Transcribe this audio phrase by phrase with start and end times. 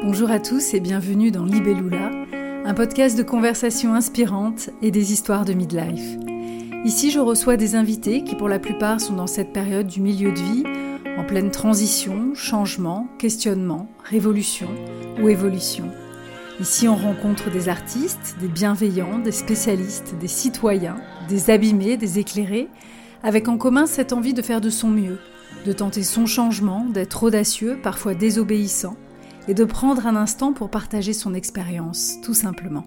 [0.00, 2.12] Bonjour à tous et bienvenue dans Libellula,
[2.64, 6.16] un podcast de conversations inspirantes et des histoires de midlife.
[6.84, 10.30] Ici, je reçois des invités qui, pour la plupart, sont dans cette période du milieu
[10.30, 10.62] de vie,
[11.16, 14.68] en pleine transition, changement, questionnement, révolution
[15.20, 15.90] ou évolution.
[16.60, 22.68] Ici, on rencontre des artistes, des bienveillants, des spécialistes, des citoyens, des abîmés, des éclairés,
[23.24, 25.18] avec en commun cette envie de faire de son mieux,
[25.66, 28.96] de tenter son changement, d'être audacieux, parfois désobéissant,
[29.48, 32.84] et de prendre un instant pour partager son expérience, tout simplement.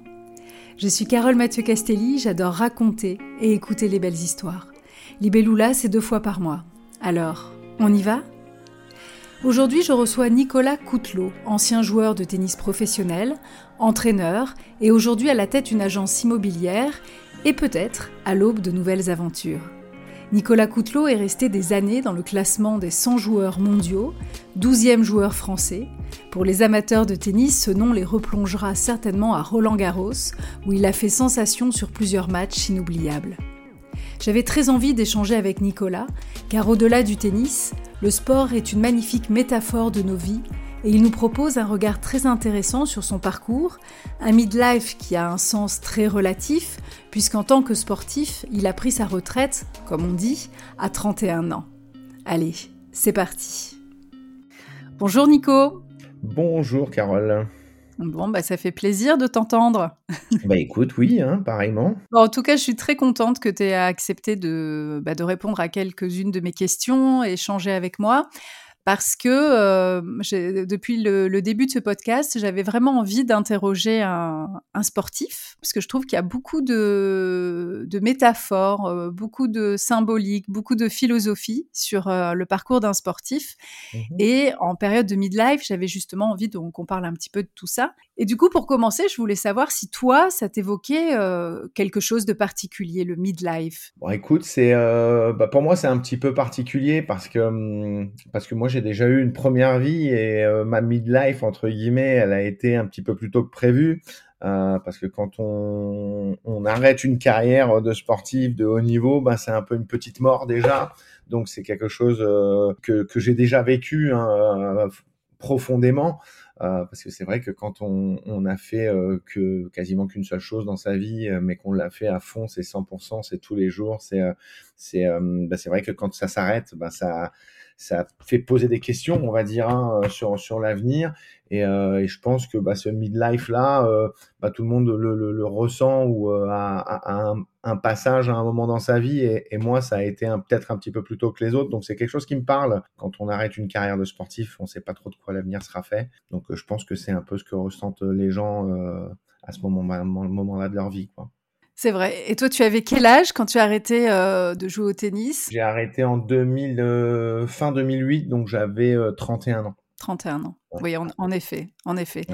[0.77, 4.67] Je suis Carole Mathieu Castelli, j'adore raconter et écouter les belles histoires.
[5.19, 6.63] Libellula, c'est deux fois par mois.
[7.01, 8.21] Alors, on y va?
[9.43, 13.35] Aujourd'hui, je reçois Nicolas Coutelot, ancien joueur de tennis professionnel,
[13.79, 16.93] entraîneur et aujourd'hui à la tête d'une agence immobilière
[17.43, 19.80] et peut-être à l'aube de nouvelles aventures.
[20.33, 24.13] Nicolas Coutelot est resté des années dans le classement des 100 joueurs mondiaux,
[24.57, 25.89] 12e joueur français.
[26.31, 30.31] Pour les amateurs de tennis, ce nom les replongera certainement à Roland Garros,
[30.65, 33.35] où il a fait sensation sur plusieurs matchs inoubliables.
[34.21, 36.07] J'avais très envie d'échanger avec Nicolas,
[36.47, 40.41] car au-delà du tennis, le sport est une magnifique métaphore de nos vies
[40.83, 43.77] et il nous propose un regard très intéressant sur son parcours,
[44.19, 46.77] un midlife qui a un sens très relatif,
[47.11, 51.65] puisqu'en tant que sportif, il a pris sa retraite, comme on dit, à 31 ans.
[52.25, 52.55] Allez,
[52.91, 53.77] c'est parti.
[54.97, 55.83] Bonjour Nico.
[56.23, 57.47] Bonjour Carole.
[57.99, 59.91] Bon, bah, ça fait plaisir de t'entendre.
[60.45, 61.95] bah écoute, oui, hein, pareillement.
[62.13, 65.59] en tout cas, je suis très contente que tu aies accepté de, bah, de répondre
[65.59, 68.27] à quelques-unes de mes questions, échanger avec moi
[68.83, 75.55] parce que euh, depuis le, début de ce podcast, j'avais vraiment envie d'interroger un, sportif,
[75.61, 80.75] parce que je trouve qu'il y a beaucoup de, métaphores, euh, beaucoup de symboliques, beaucoup
[80.75, 83.55] de philosophie sur euh, le parcours d'un sportif.
[83.93, 87.49] Mmh Et en période de midlife, j'avais justement envie qu'on parle un petit peu de
[87.53, 87.93] tout ça.
[88.21, 91.17] Et du coup, pour commencer, je voulais savoir si toi, ça t'évoquait
[91.73, 93.93] quelque chose de particulier, le midlife?
[93.97, 98.45] Bon, écoute, c'est bah, pour moi, c'est un petit peu particulier parce que, hum, parce
[98.45, 102.31] que moi, j'ai déjà eu une première vie et euh, ma midlife, entre guillemets, elle
[102.31, 104.03] a été un petit peu plus tôt que prévu.
[104.43, 109.37] Euh, parce que quand on, on, arrête une carrière de sportif de haut niveau, ben
[109.37, 110.93] c'est un peu une petite mort déjà.
[111.27, 114.89] Donc c'est quelque chose euh, que, que j'ai déjà vécu hein,
[115.37, 116.19] profondément.
[116.61, 118.89] Parce que c'est vrai que quand on, on a fait
[119.25, 122.63] que quasiment qu'une seule chose dans sa vie, mais qu'on l'a fait à fond, c'est
[122.63, 124.21] 100%, c'est tous les jours, c'est
[124.75, 127.31] c'est ben, c'est vrai que quand ça s'arrête, ben ça
[127.81, 131.15] ça fait poser des questions, on va dire, hein, euh, sur, sur l'avenir.
[131.49, 134.09] Et, euh, et, je pense que bah, ce midlife-là, euh,
[134.39, 137.33] bah, tout le monde le, ressent ou a,
[137.63, 139.21] un, passage à un moment dans sa vie.
[139.21, 141.71] Et, moi, ça a été peut-être un petit peu plus tôt que les autres.
[141.71, 142.83] Donc, c'est quelque chose qui me parle.
[142.97, 145.63] Quand on arrête une carrière de sportif, on ne sait pas trop de quoi l'avenir
[145.63, 146.11] sera fait.
[146.29, 148.69] Donc, je pense que c'est un peu ce que ressentent les gens
[149.41, 151.09] à ce moment-là moment de leur vie.
[151.15, 151.31] Quoi.
[151.83, 152.13] C'est vrai.
[152.27, 155.49] Et toi, tu avais quel âge quand tu as arrêté euh, de jouer au tennis?
[155.51, 159.73] J'ai arrêté en 2000, euh, fin 2008, donc j'avais 31 euh, ans.
[160.01, 160.55] 31 ans.
[160.71, 162.25] Oui, en, effet, en effet.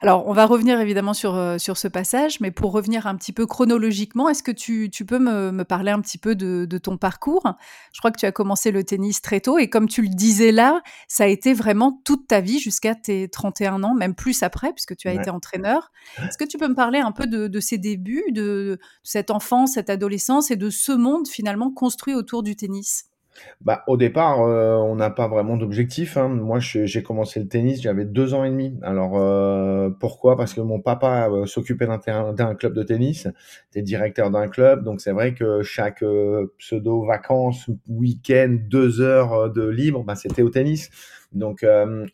[0.00, 3.32] Alors, on va revenir évidemment sur, euh, sur ce passage, mais pour revenir un petit
[3.32, 6.78] peu chronologiquement, est-ce que tu, tu peux me, me, parler un petit peu de, de,
[6.78, 7.54] ton parcours?
[7.92, 10.52] Je crois que tu as commencé le tennis très tôt, et comme tu le disais
[10.52, 14.72] là, ça a été vraiment toute ta vie jusqu'à tes 31 ans, même plus après,
[14.72, 15.92] puisque tu as été entraîneur.
[16.18, 19.30] Est-ce que tu peux me parler un peu de, de ces débuts, de, de cette
[19.30, 23.11] enfance, cette adolescence, et de ce monde finalement construit autour du tennis?
[23.60, 26.16] Bah, au départ, euh, on n'a pas vraiment d'objectif.
[26.16, 26.28] Hein.
[26.28, 28.78] Moi, j'ai commencé le tennis, j'avais deux ans et demi.
[28.82, 30.36] Alors, euh, pourquoi?
[30.36, 33.28] Parce que mon papa euh, s'occupait d'un club de tennis,
[33.70, 34.84] était directeur d'un club.
[34.84, 36.04] Donc, c'est vrai que chaque
[36.58, 40.90] pseudo-vacances, week-end, deux heures de libre, bah, c'était au tennis.
[41.32, 41.64] Donc,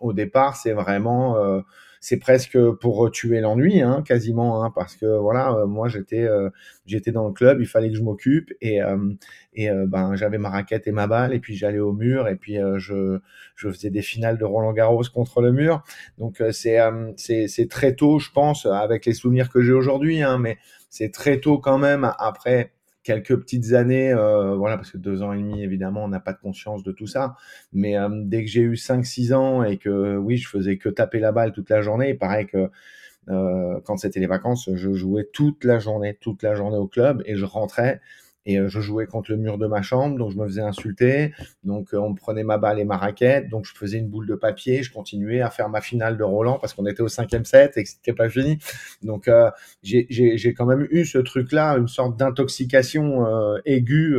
[0.00, 1.62] au départ, c'est vraiment
[2.00, 6.50] c'est presque pour tuer l'ennui, hein, quasiment, hein, parce que voilà, euh, moi j'étais euh,
[6.86, 8.96] j'étais dans le club, il fallait que je m'occupe et euh,
[9.54, 12.58] et ben j'avais ma raquette et ma balle et puis j'allais au mur et puis
[12.76, 13.18] je
[13.56, 15.82] je faisais des finales de Roland Garros contre le mur.
[16.18, 16.78] Donc c'est
[17.16, 20.58] c'est c'est très tôt, je pense, avec les souvenirs que j'ai aujourd'hui, hein, mais
[20.90, 22.12] c'est très tôt quand même.
[22.18, 22.72] Après
[23.02, 26.32] quelques petites années, euh, voilà, parce que deux ans et demi, évidemment, on n'a pas
[26.32, 27.36] de conscience de tout ça.
[27.72, 31.20] Mais euh, dès que j'ai eu 5-6 ans et que, oui, je faisais que taper
[31.20, 32.70] la balle toute la journée, il paraît que
[33.28, 37.22] euh, quand c'était les vacances, je jouais toute la journée, toute la journée au club
[37.26, 38.00] et je rentrais
[38.48, 41.34] et je jouais contre le mur de ma chambre, donc je me faisais insulter.
[41.64, 44.34] Donc on me prenait ma balle et ma raquette, donc je faisais une boule de
[44.34, 47.76] papier, je continuais à faire ma finale de Roland parce qu'on était au cinquième set
[47.76, 48.58] et que c'était pas fini.
[49.02, 49.30] Donc
[49.82, 53.26] j'ai quand même eu ce truc-là, une sorte d'intoxication
[53.64, 54.18] aiguë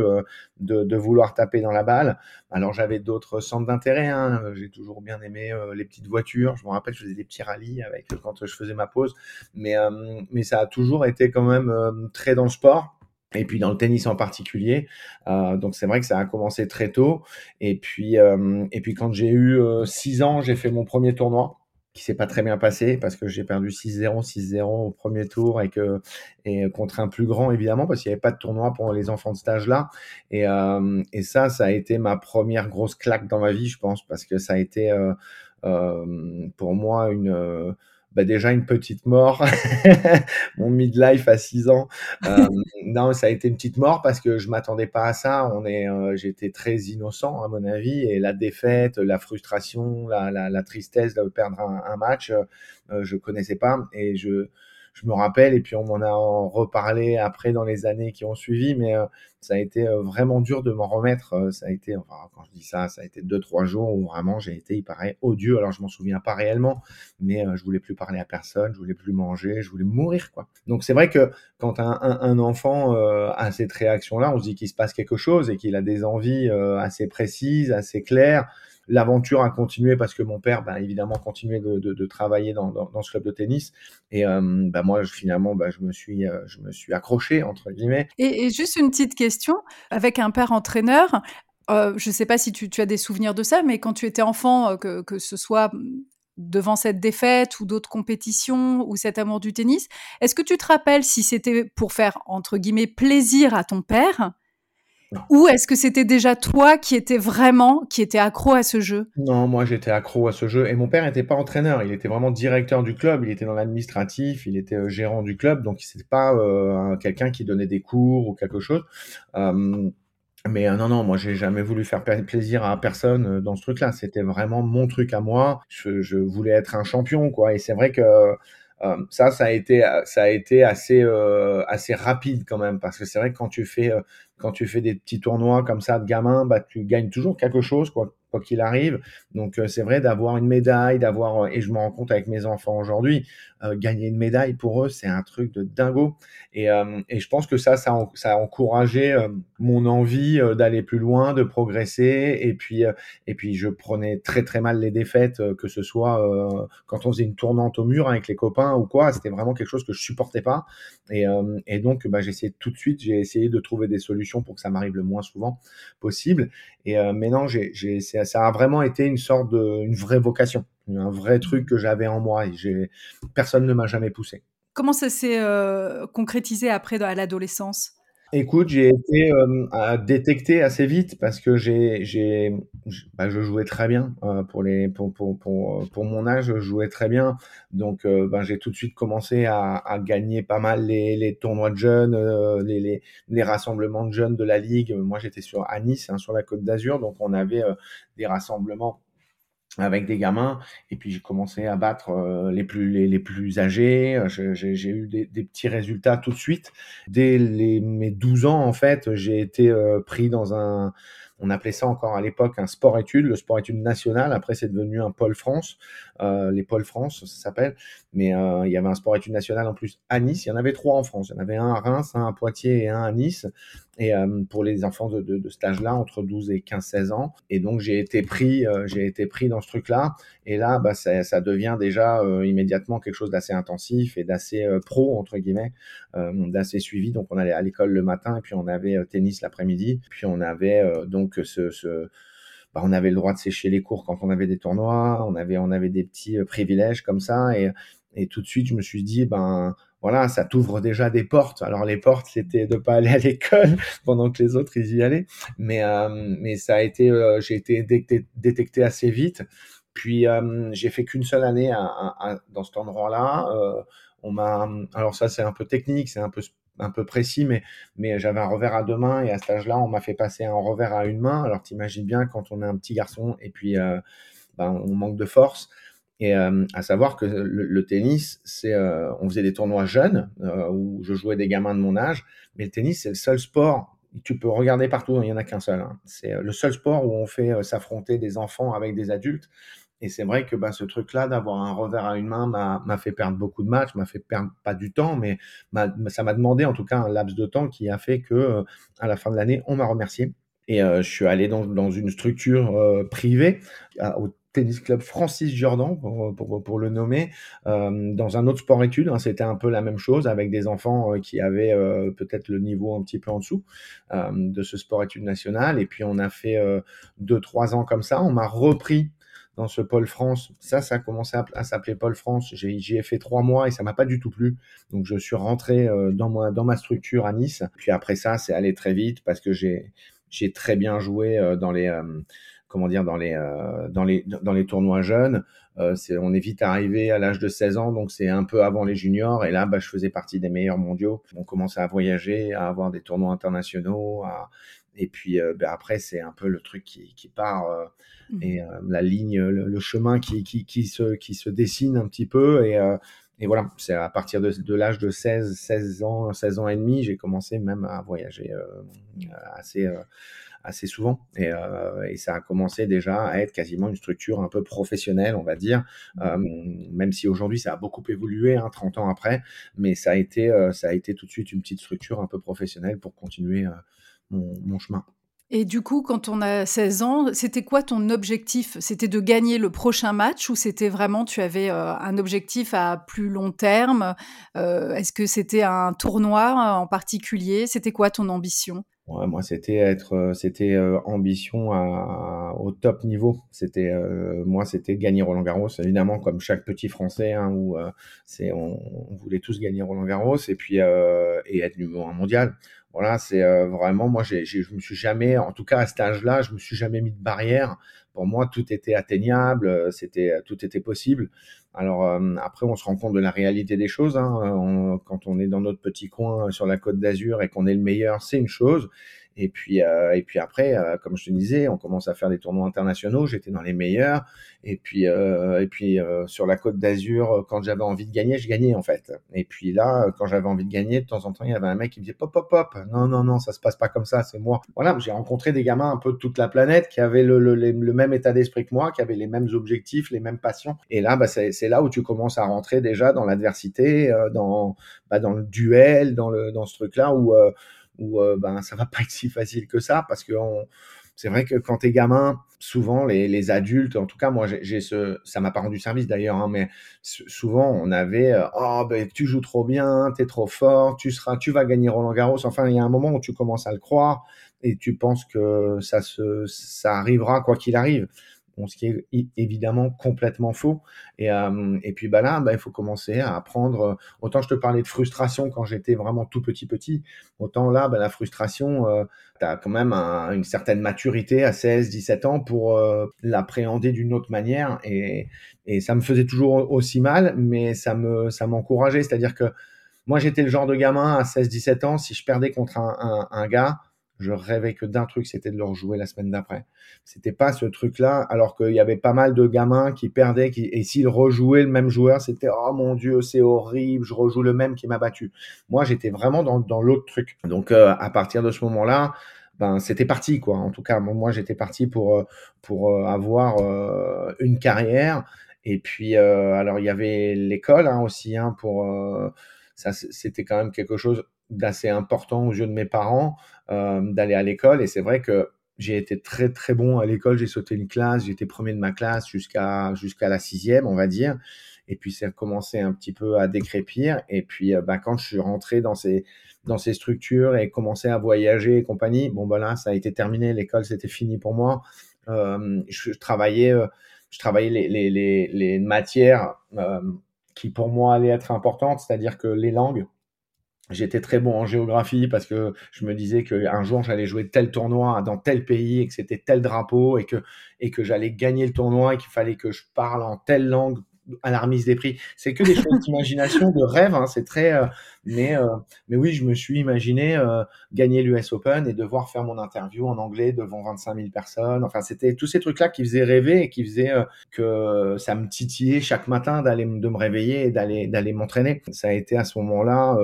[0.60, 2.18] de, de, vouloir taper dans la balle.
[2.50, 4.08] Alors j'avais d'autres centres d'intérêt.
[4.08, 4.52] Hein.
[4.54, 6.56] J'ai toujours bien aimé euh, les petites voitures.
[6.56, 9.14] Je me rappelle, je faisais des petits rallyes avec euh, quand je faisais ma pause.
[9.54, 11.72] Mais euh, mais ça a toujours été quand même
[12.12, 12.99] très dans le sport.
[13.34, 14.88] Et puis dans le tennis en particulier,
[15.26, 17.22] donc c'est vrai que ça a commencé très tôt.
[17.60, 21.60] Et puis et puis quand j'ai eu 6 ans, j'ai fait mon premier tournoi
[21.92, 25.60] qui s'est pas très bien passé parce que j'ai perdu 6-0, 6-0 au premier tour
[25.60, 26.00] et que
[26.44, 29.10] et contre un plus grand évidemment parce qu'il n'y avait pas de tournoi pour les
[29.10, 29.90] enfants de stage là
[30.30, 33.78] et, euh, et ça ça a été ma première grosse claque dans ma vie je
[33.78, 35.12] pense parce que ça a été euh,
[35.64, 37.74] euh, pour moi une
[38.12, 39.44] bah déjà une petite mort,
[40.58, 41.88] mon midlife à 6 ans.
[42.26, 42.46] Euh,
[42.84, 45.50] non, ça a été une petite mort parce que je m'attendais pas à ça.
[45.54, 50.30] On est, euh, j'étais très innocent à mon avis et la défaite, la frustration, la,
[50.30, 52.32] la, la tristesse de perdre un, un match,
[52.90, 54.48] euh, je connaissais pas et je
[54.92, 58.34] je me rappelle, et puis on m'en a reparlé après dans les années qui ont
[58.34, 59.06] suivi, mais euh,
[59.40, 61.34] ça a été euh, vraiment dur de m'en remettre.
[61.34, 63.94] Euh, ça a été, enfin, quand je dis ça, ça a été deux, trois jours
[63.94, 65.58] où vraiment j'ai été, il paraît, odieux.
[65.58, 66.82] Alors je m'en souviens pas réellement,
[67.20, 70.48] mais je voulais plus parler à personne, je voulais plus manger, je voulais mourir, quoi.
[70.66, 74.68] Donc c'est vrai que quand un, un, enfant a cette réaction-là, on se dit qu'il
[74.68, 78.48] se passe quelque chose et qu'il a des envies assez précises, assez claires
[78.90, 83.10] l'aventure a continué parce que mon père, bah, évidemment, continuait de, de, travailler dans, ce
[83.10, 83.72] club de tennis.
[84.10, 87.70] Et euh, bah, moi, finalement, bah, je, me suis, euh, je me suis accroché, entre
[87.70, 88.08] guillemets.
[88.18, 89.56] Et, et, juste une petite question,
[89.90, 91.22] avec un père entraîneur,
[91.70, 93.92] euh, je ne sais pas si tu, tu, as des souvenirs de ça, mais quand
[93.92, 95.70] tu étais enfant, euh, que, que ce soit
[96.36, 99.88] devant cette défaite ou d'autres compétitions ou cet amour du tennis,
[100.20, 104.32] est-ce que tu te rappelles si c'était pour faire, entre guillemets, plaisir à ton père
[105.28, 109.10] ou est-ce que c'était déjà toi qui étais vraiment, qui était accro à ce jeu?
[109.16, 110.68] Non, moi j'étais accro à ce jeu.
[110.68, 113.54] Et mon père n'était pas entraîneur, il était vraiment directeur du club, il était dans
[113.54, 117.80] l'administratif, il était euh, gérant du club, donc c'était pas euh, quelqu'un qui donnait des
[117.80, 118.84] cours ou quelque chose.
[119.34, 119.90] Euh,
[120.48, 123.92] mais euh, non, non, moi j'ai jamais voulu faire plaisir à personne dans ce truc-là.
[123.92, 125.60] C'était vraiment mon truc à moi.
[125.68, 127.52] Je, je, voulais être un champion, quoi.
[127.52, 128.00] Et c'est vrai que
[128.82, 131.04] euh, ça, ça a été, ça a été assez,
[131.68, 133.92] assez rapide quand même, parce que c'est vrai que quand tu fais
[134.40, 137.60] quand tu fais des petits tournois comme ça de gamin, bah, tu gagnes toujours quelque
[137.60, 139.00] chose, quoi quoi qu'il arrive.
[139.34, 142.26] Donc euh, c'est vrai d'avoir une médaille, d'avoir euh, et je me rends compte avec
[142.28, 143.26] mes enfants aujourd'hui,
[143.62, 146.16] euh, gagner une médaille pour eux c'est un truc de dingo.
[146.52, 146.66] Et,
[147.08, 149.16] et je pense que ça ça ça a encouragé
[149.58, 152.38] mon envie d'aller plus loin, de progresser.
[152.40, 152.84] Et puis
[153.26, 156.20] et puis je prenais très très mal les défaites, que ce soit
[156.86, 159.12] quand on faisait une tournante au mur avec les copains ou quoi.
[159.12, 160.66] C'était vraiment quelque chose que je supportais pas.
[161.10, 161.24] Et,
[161.66, 164.56] et donc bah, j'ai essayé tout de suite, j'ai essayé de trouver des solutions pour
[164.56, 165.60] que ça m'arrive le moins souvent
[166.00, 166.50] possible.
[166.84, 170.64] Et maintenant j'ai j'ai ça a vraiment été une sorte de, une vraie vocation,
[170.98, 172.90] un vrai truc que j'avais en moi et
[173.34, 174.42] personne ne m'a jamais poussé.
[174.72, 177.92] Comment ça s'est euh, concrétisé après à l'adolescence?
[178.32, 182.54] Écoute, j'ai été euh, détecté assez vite parce que j'ai,
[183.14, 186.60] bah, je jouais très bien euh, pour les, pour, pour, pour, pour, mon âge, je
[186.60, 187.38] jouais très bien.
[187.72, 191.34] Donc, euh, ben, j'ai tout de suite commencé à, à gagner pas mal les, les
[191.34, 194.94] tournois de jeunes, les, les, les, rassemblements de jeunes de la ligue.
[194.94, 197.64] Moi, j'étais sur à Nice, hein, sur la Côte d'Azur, donc on avait
[198.16, 199.00] des rassemblements
[199.80, 200.58] avec des gamins
[200.90, 204.22] et puis j'ai commencé à battre euh, les plus les, les plus âgés.
[204.28, 206.72] J'ai eu des, petits résultats tout de suite.
[207.08, 210.92] Dès mes 12 ans en fait j'ai été euh, pris dans un
[211.40, 214.32] on appelait ça encore à l'époque un sport-études, le sport-études national.
[214.32, 215.78] Après, c'est devenu un pôle France,
[216.20, 217.74] euh, les pôles France, ça s'appelle.
[218.12, 220.44] Mais euh, il y avait un sport-études national en plus à Nice.
[220.46, 221.30] Il y en avait trois en France.
[221.30, 223.46] Il y en avait un à Reims, un à Poitiers et un à Nice.
[223.98, 227.34] Et euh, pour les enfants de, de, cet âge-là, entre 12 et 15-16 ans.
[227.50, 228.64] Et donc, j'ai été pris,
[228.96, 230.16] été pris dans ce truc-là.
[230.46, 235.18] Et là, bah, ça, ça devient déjà immédiatement quelque chose d'assez intensif et d'assez pro,
[235.18, 235.72] entre guillemets,
[236.14, 237.12] d'assez suivi.
[237.12, 240.00] Donc, on allait à l'école le matin et puis on avait tennis l'après-midi.
[240.08, 241.70] Puis on avait donc que ce,
[242.74, 245.34] bah, on avait le droit de sécher les cours quand on avait des tournois, on
[245.34, 247.70] avait, on avait des petits euh, privilèges comme ça, et,
[248.14, 251.62] et tout de suite, je me suis dit, ben voilà, ça t'ouvre déjà des portes.
[251.62, 255.26] Alors les portes, c'était de pas aller à l'école pendant que les autres y allaient,
[255.58, 257.82] mais euh, mais ça a été, euh, j'ai été
[258.36, 259.42] détecté, assez vite.
[259.94, 260.26] Puis
[260.72, 261.72] j'ai fait qu'une seule année
[262.50, 263.46] dans cet endroit-là.
[264.22, 266.42] On m'a, alors ça c'est un peu technique, c'est un peu
[266.80, 267.62] un peu précis, mais,
[267.96, 270.44] mais j'avais un revers à deux mains et à cet âge-là, on m'a fait passer
[270.44, 271.42] un revers à une main.
[271.44, 273.76] Alors t'imagines bien quand on est un petit garçon et puis
[274.58, 275.68] ben, on manque de force.
[276.20, 280.30] Et euh, à savoir que le, tennis, c'est, euh, on faisait des tournois jeunes
[280.70, 283.96] où je jouais des gamins de mon âge, mais le tennis c'est le seul sport
[284.24, 285.80] tu peux regarder partout, il n'y en a qu'un seul.
[285.80, 286.00] Hein.
[286.04, 289.48] C'est le seul sport où on fait s'affronter des enfants avec des adultes.
[290.00, 293.12] Et c'est vrai que bah, ce truc-là, d'avoir un revers à une main, m'a fait
[293.12, 295.38] perdre beaucoup de matchs, m'a fait perdre pas du temps, mais
[296.08, 298.64] ça m'a demandé en tout cas un laps de temps qui a fait que
[298.98, 300.32] à la fin de l'année, on m'a remercié.
[300.68, 302.72] Et je suis allé dans, une structure
[303.10, 303.60] privée,
[304.16, 305.96] au tennis club Francis Jordan,
[306.36, 307.30] pour, le nommer,
[307.66, 309.08] euh, dans un autre sport-études.
[309.08, 312.48] Hein, C'était un peu la même chose avec des enfants euh, qui avaient euh, peut-être
[312.48, 313.64] le niveau un petit peu en dessous
[314.32, 315.80] de ce sport-études national.
[315.80, 316.58] Et puis on a fait
[317.18, 318.22] deux, trois ans comme ça.
[318.22, 319.10] On m'a repris
[319.60, 320.52] dans ce pôle France.
[320.58, 322.52] Ça, ça a commencé à, s'appeler pôle France.
[322.54, 324.56] J'y ai fait trois mois et ça m'a pas du tout plu.
[324.90, 327.62] Donc je suis rentré dans, ma, dans ma structure à Nice.
[327.76, 329.92] Puis après ça, c'est allé très vite parce que j'ai
[330.52, 331.88] très bien joué dans les
[332.70, 335.44] comment dire, dans les, euh, dans les, dans les tournois jeunes.
[335.78, 338.62] Euh, c'est, on est vite arrivé à l'âge de 16 ans, donc c'est un peu
[338.62, 339.44] avant les juniors.
[339.44, 341.22] Et là, bah, je faisais partie des meilleurs mondiaux.
[341.36, 344.24] On commençait à voyager, à avoir des tournois internationaux.
[344.96, 347.66] Et puis euh, bah, après, c'est un peu le truc qui, qui part
[348.30, 348.42] mmh.
[348.42, 352.66] et la ligne, le, chemin qui, qui, qui, se, qui se dessine un petit peu.
[352.66, 352.78] Et,
[353.38, 356.76] et voilà, c'est à partir de, de, l'âge de 16, 16 ans, 16 ans et
[356.76, 358.52] demi, j'ai commencé même à voyager
[359.54, 359.88] assez
[360.64, 361.20] assez souvent.
[361.38, 365.42] Euh, et, ça a commencé déjà à être quasiment une structure un peu professionnelle, on
[365.42, 365.84] va dire,
[366.16, 366.22] mmh.
[366.22, 366.36] euh,
[366.92, 369.42] même si aujourd'hui ça a beaucoup évolué, hein, 30 ans après,
[369.76, 372.26] mais ça a, été, euh, ça a été tout de suite une petite structure un
[372.26, 373.66] peu professionnelle pour continuer
[374.30, 375.04] mon, chemin.
[375.52, 378.76] Et du coup, quand on a 16 ans, c'était quoi ton objectif?
[378.78, 383.28] C'était de gagner le prochain match ou c'était vraiment, tu avais un objectif à plus
[383.28, 384.14] long terme?
[384.54, 387.66] Est-ce que c'était un tournoi en particulier?
[387.66, 388.84] C'était quoi ton ambition?
[389.26, 393.38] Moi, c'était être, euh, c'était euh, ambition à, au top niveau.
[393.50, 397.76] C'était, euh, moi, c'était gagner Roland Garros, évidemment, comme chaque petit Français, hein, où
[398.24, 398.78] c'est, on,
[399.20, 402.54] voulait tous gagner Roland Garros et puis et être numéro un mondial.
[402.92, 406.42] Voilà, c'est vraiment, moi, j'ai, je me suis jamais, en tout cas à cet âge-là,
[406.42, 407.76] je me suis jamais mis de barrière.
[408.12, 411.30] Pour moi, tout était atteignable, c'était, tout était possible.
[411.72, 414.16] Alors euh, après, on se rend compte de la réalité des choses.
[414.16, 414.98] Hein.
[415.04, 417.74] quand on est dans notre petit coin euh, sur la côte d'Azur et qu'on est
[417.74, 418.88] le meilleur, c'est une chose.
[419.36, 422.28] Et puis, euh, et puis après, euh, comme je te disais, on commence à faire
[422.28, 423.26] des tournois internationaux.
[423.26, 424.24] J'étais dans les meilleurs.
[424.64, 428.48] Et puis, euh, et puis sur la Côte d'Azur, quand j'avais envie de gagner, je
[428.48, 429.12] gagnais en fait.
[429.32, 431.68] Et puis là, quand j'avais envie de gagner, de temps en temps, il y avait
[431.68, 432.68] un mec qui me disait pop, pop, pop.
[432.92, 434.22] Non, non, non, ça se passe pas comme ça.
[434.22, 434.60] C'est moi.
[434.74, 437.54] Voilà, j'ai rencontré des gamins un peu de toute la planète qui avaient le, le,
[437.54, 440.76] le même état d'esprit que moi, qui avaient les mêmes objectifs, les mêmes passions.
[440.90, 444.76] Et là, bah, c'est là où tu commences à rentrer déjà dans l'adversité, dans,
[445.08, 447.34] bah, dans le duel, dans le, dans ce truc-là où
[448.00, 450.32] où euh, ben ça va pas être si facile que ça parce que
[451.16, 454.80] c'est vrai que quand t'es gamin, souvent les, les, adultes, en tout cas moi j'ai
[454.80, 456.70] ce, ça m'a pas rendu service d'ailleurs, hein, mais
[457.02, 461.36] souvent on avait euh, oh ben tu joues trop bien, t'es trop fort, tu seras,
[461.36, 462.46] tu vas gagner Roland Garros.
[462.46, 464.24] Enfin il y a un moment où tu commences à le croire
[464.62, 468.08] et tu penses que ça se, ça arrivera quoi qu'il arrive
[468.66, 470.82] ce qui est évidemment complètement faux.
[471.18, 473.80] Et, euh, et puis bah là, bah, il faut commencer à apprendre.
[473.82, 477.02] Euh, autant je te parlais de frustration quand j'étais vraiment tout petit petit,
[477.38, 479.04] autant là, bah, la frustration, euh,
[479.38, 482.78] tu as quand même une certaine maturité à 16, 17 ans pour
[483.22, 484.78] l'appréhender d'une autre manière.
[484.84, 485.28] Et,
[485.66, 489.02] et ça me faisait toujours aussi mal, mais ça me ça m'encourageait.
[489.02, 489.52] C'est-à-dire que
[490.10, 493.46] moi, j'étais le genre de gamin à 16, 17 ans, si je perdais contre un,
[493.48, 493.78] gars,
[494.20, 496.66] je rêvais que d'un truc, c'était de le rejouer la semaine d'après.
[497.04, 500.82] C'était pas ce truc-là, alors qu'il y avait pas mal de gamins qui perdaient, et
[500.84, 504.74] s'ils rejouaient le même joueur, c'était oh mon dieu, c'est horrible, je rejoue le même
[504.74, 505.32] qui m'a battu.
[505.70, 507.38] Moi, j'étais vraiment dans, dans l'autre truc.
[507.44, 509.14] Donc, euh, à partir de ce moment-là,
[509.58, 510.56] ben c'était parti quoi.
[510.56, 512.24] En tout cas, moi, j'étais parti pour euh,
[512.62, 513.56] pour euh, avoir
[514.38, 515.24] une carrière.
[515.64, 518.86] Et puis, alors il y avait l'école hein, aussi hein, pour
[519.76, 523.36] ça, c'était quand même quelque chose d'assez important aux yeux de mes parents
[523.70, 524.82] euh, d'aller à l'école.
[524.82, 527.38] Et c'est vrai que j'ai été très très bon à l'école.
[527.38, 531.06] J'ai sauté une classe, j'étais premier de ma classe jusqu'à jusqu'à la sixième, on va
[531.06, 531.36] dire.
[531.88, 534.22] Et puis c'est commencé un petit peu à décrépir.
[534.28, 536.24] Et puis euh, bah, quand je suis rentré dans ces
[536.64, 540.12] dans ces structures et commencé à voyager et compagnie, bon bah là ça a été
[540.12, 540.52] terminé.
[540.52, 541.82] L'école c'était fini pour moi.
[542.28, 543.74] Euh, je, travaillais
[544.30, 546.54] je travaillais les, les, les, les matières
[547.54, 550.06] qui pour moi allaient être importantes, c'est-à-dire que les langues
[550.90, 554.70] J'étais très bon en géographie parce que je me disais qu'un jour j'allais jouer tel
[554.70, 557.42] tournoi dans tel pays et que c'était tel drapeau et que,
[557.78, 560.98] et que j'allais gagner le tournoi et qu'il fallait que je parle en telle langue
[561.42, 562.18] à la remise des prix.
[562.36, 564.14] C'est que des choses d'imagination, de rêve.
[564.14, 564.72] Hein, c'est très.
[564.72, 564.86] Euh,
[565.24, 565.66] mais, euh,
[566.08, 570.08] mais oui, je me suis imaginé euh, gagner l'US Open et devoir faire mon interview
[570.08, 571.84] en anglais devant 25 000 personnes.
[571.84, 574.12] Enfin, c'était tous ces trucs-là qui faisaient rêver et qui faisaient
[574.50, 578.82] que ça me titillait chaque matin d'aller de me réveiller et d'aller d'aller m'entraîner.
[578.92, 580.16] Ça a été à ce moment-là,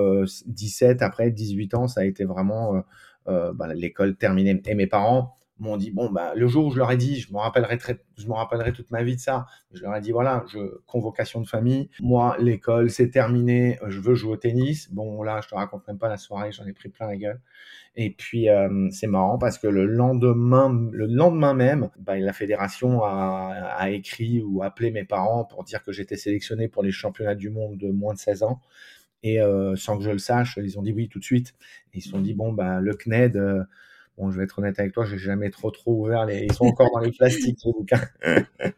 [0.46, 2.82] 17 après 18 ans, ça a été vraiment
[3.26, 4.62] bah, l'école terminée.
[4.66, 7.32] Et mes parents m'ont dit bon bah le jour où je leur ai dit je
[7.32, 10.12] me rappellerai très, je me rappellerai toute ma vie de ça je leur ai dit
[10.12, 14.92] voilà je convocation de famille moi l'école c'est terminé je veux jouer au tennis.
[14.92, 17.40] Bon là je te raconte même pas la soirée j'en ai pris plein la gueule.
[17.94, 23.02] Et puis euh, c'est marrant parce que le lendemain le lendemain même bah, la fédération
[23.02, 27.34] a, a écrit ou appelé mes parents pour dire que j'étais sélectionné pour les championnats
[27.34, 28.60] du monde de moins de 16 ans.
[29.22, 31.54] Et euh, sans que je le sache ils ont dit oui tout de suite.
[31.94, 33.64] Ils se sont dit bon bah le CNED euh,
[34.18, 36.44] Bon, je vais être honnête avec toi, j'ai jamais trop trop ouvert les.
[36.44, 38.00] Ils sont encore dans les plastiques les bouquins.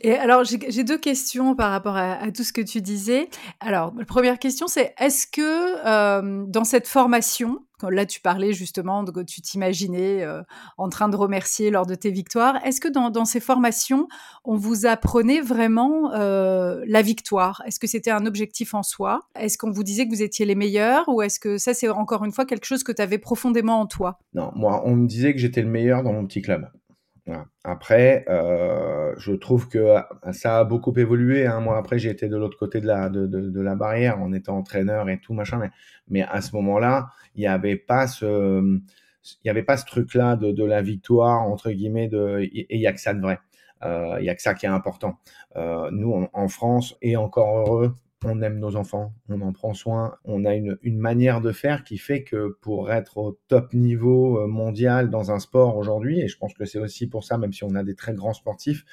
[0.00, 3.28] Et alors j'ai deux questions par rapport à, tout ce que tu disais.
[3.60, 9.04] Alors la première question c'est est-ce que euh, dans cette formation Là, tu parlais justement,
[9.04, 10.42] que tu t'imaginais euh,
[10.78, 12.56] en train de remercier lors de tes victoires.
[12.64, 14.08] Est-ce que dans, ces formations,
[14.44, 17.62] on vous apprenait vraiment euh, la victoire?
[17.66, 19.20] Est-ce que c'était un objectif en soi?
[19.38, 22.24] Est-ce qu'on vous disait que vous étiez les meilleurs Ou est-ce que ça, c'est encore
[22.24, 24.18] une fois quelque chose que tu avais profondément en toi?
[24.34, 26.68] Non, moi, on me disait que j'étais le meilleur dans mon petit club.
[27.64, 29.96] Après, euh, je trouve que
[30.32, 31.46] ça a beaucoup évolué.
[31.46, 31.60] Hein.
[31.60, 35.34] Moi, après, j'ai été de l'autre côté de la, barrière en étant entraîneur et tout
[35.34, 35.60] machin.
[36.08, 38.80] Mais, à ce moment-là, il n'y avait pas ce,
[39.86, 42.08] truc-là de, la victoire entre guillemets.
[42.08, 43.38] De, et il y a que ça de vrai.
[43.82, 45.18] Euh, il y a que ça qui est important.
[45.56, 47.94] Euh, nous, en France, et encore heureux,
[48.24, 51.98] on aime nos enfants, on en prend soin, on a une, manière de faire qui
[51.98, 56.36] fait que pour être au top niveau euh, mondial dans un sport aujourd'hui, et je
[56.36, 58.84] pense que c'est aussi pour ça, même si on a des très grands sportifs,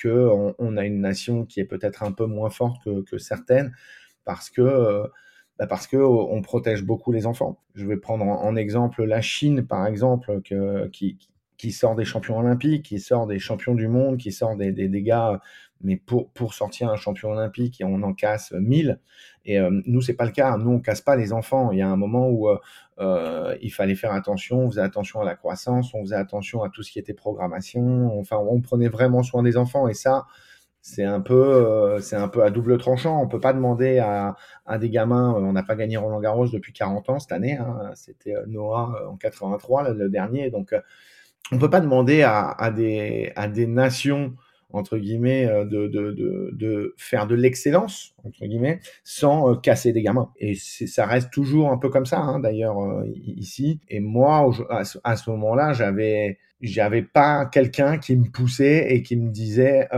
[0.00, 3.74] qu'on on a une nation qui est peut-être un peu moins forte que, certaines,
[4.24, 5.06] parce que euh,
[5.58, 7.62] bah parce que on protège beaucoup les enfants.
[7.74, 11.18] Je vais prendre en, exemple la Chine, par exemple, qui,
[11.60, 15.02] qui sort des champions olympiques, qui sort des champions du monde, qui sort des, des,
[15.02, 15.42] gars,
[15.82, 18.98] mais pour, pour sortir un champion olympique, on en casse 1000.
[19.44, 20.56] Et euh, nous, c'est pas le cas.
[20.56, 21.70] Nous, on casse pas les enfants.
[21.70, 22.58] Il y a un moment où euh,
[22.98, 24.60] euh, il fallait faire attention.
[24.60, 28.18] On faisait attention à la croissance, on faisait attention à tout ce qui était programmation.
[28.18, 29.86] Enfin, on prenait vraiment soin des enfants.
[29.86, 30.24] Et ça,
[30.80, 33.20] c'est un peu, c'est un peu à double tranchant.
[33.20, 35.34] On peut pas demander à, à des gamins.
[35.36, 37.58] on n'a pas gagné Roland Garros depuis 40 ans cette année.
[37.58, 37.90] Hein.
[37.94, 40.48] C'était Noah en 83, le dernier.
[40.48, 40.74] Donc
[41.52, 44.34] on peut pas demander à, des, à des nations
[44.72, 50.02] entre guillemets euh, de, de, de, faire de l'excellence entre guillemets sans euh, casser des
[50.02, 50.30] gamins.
[50.38, 53.80] Et ça reste toujours un peu comme ça hein, d'ailleurs euh, ici.
[53.88, 59.30] Et moi à ce, moment-là j'avais j'avais pas quelqu'un qui me poussait et qui me
[59.30, 59.88] disait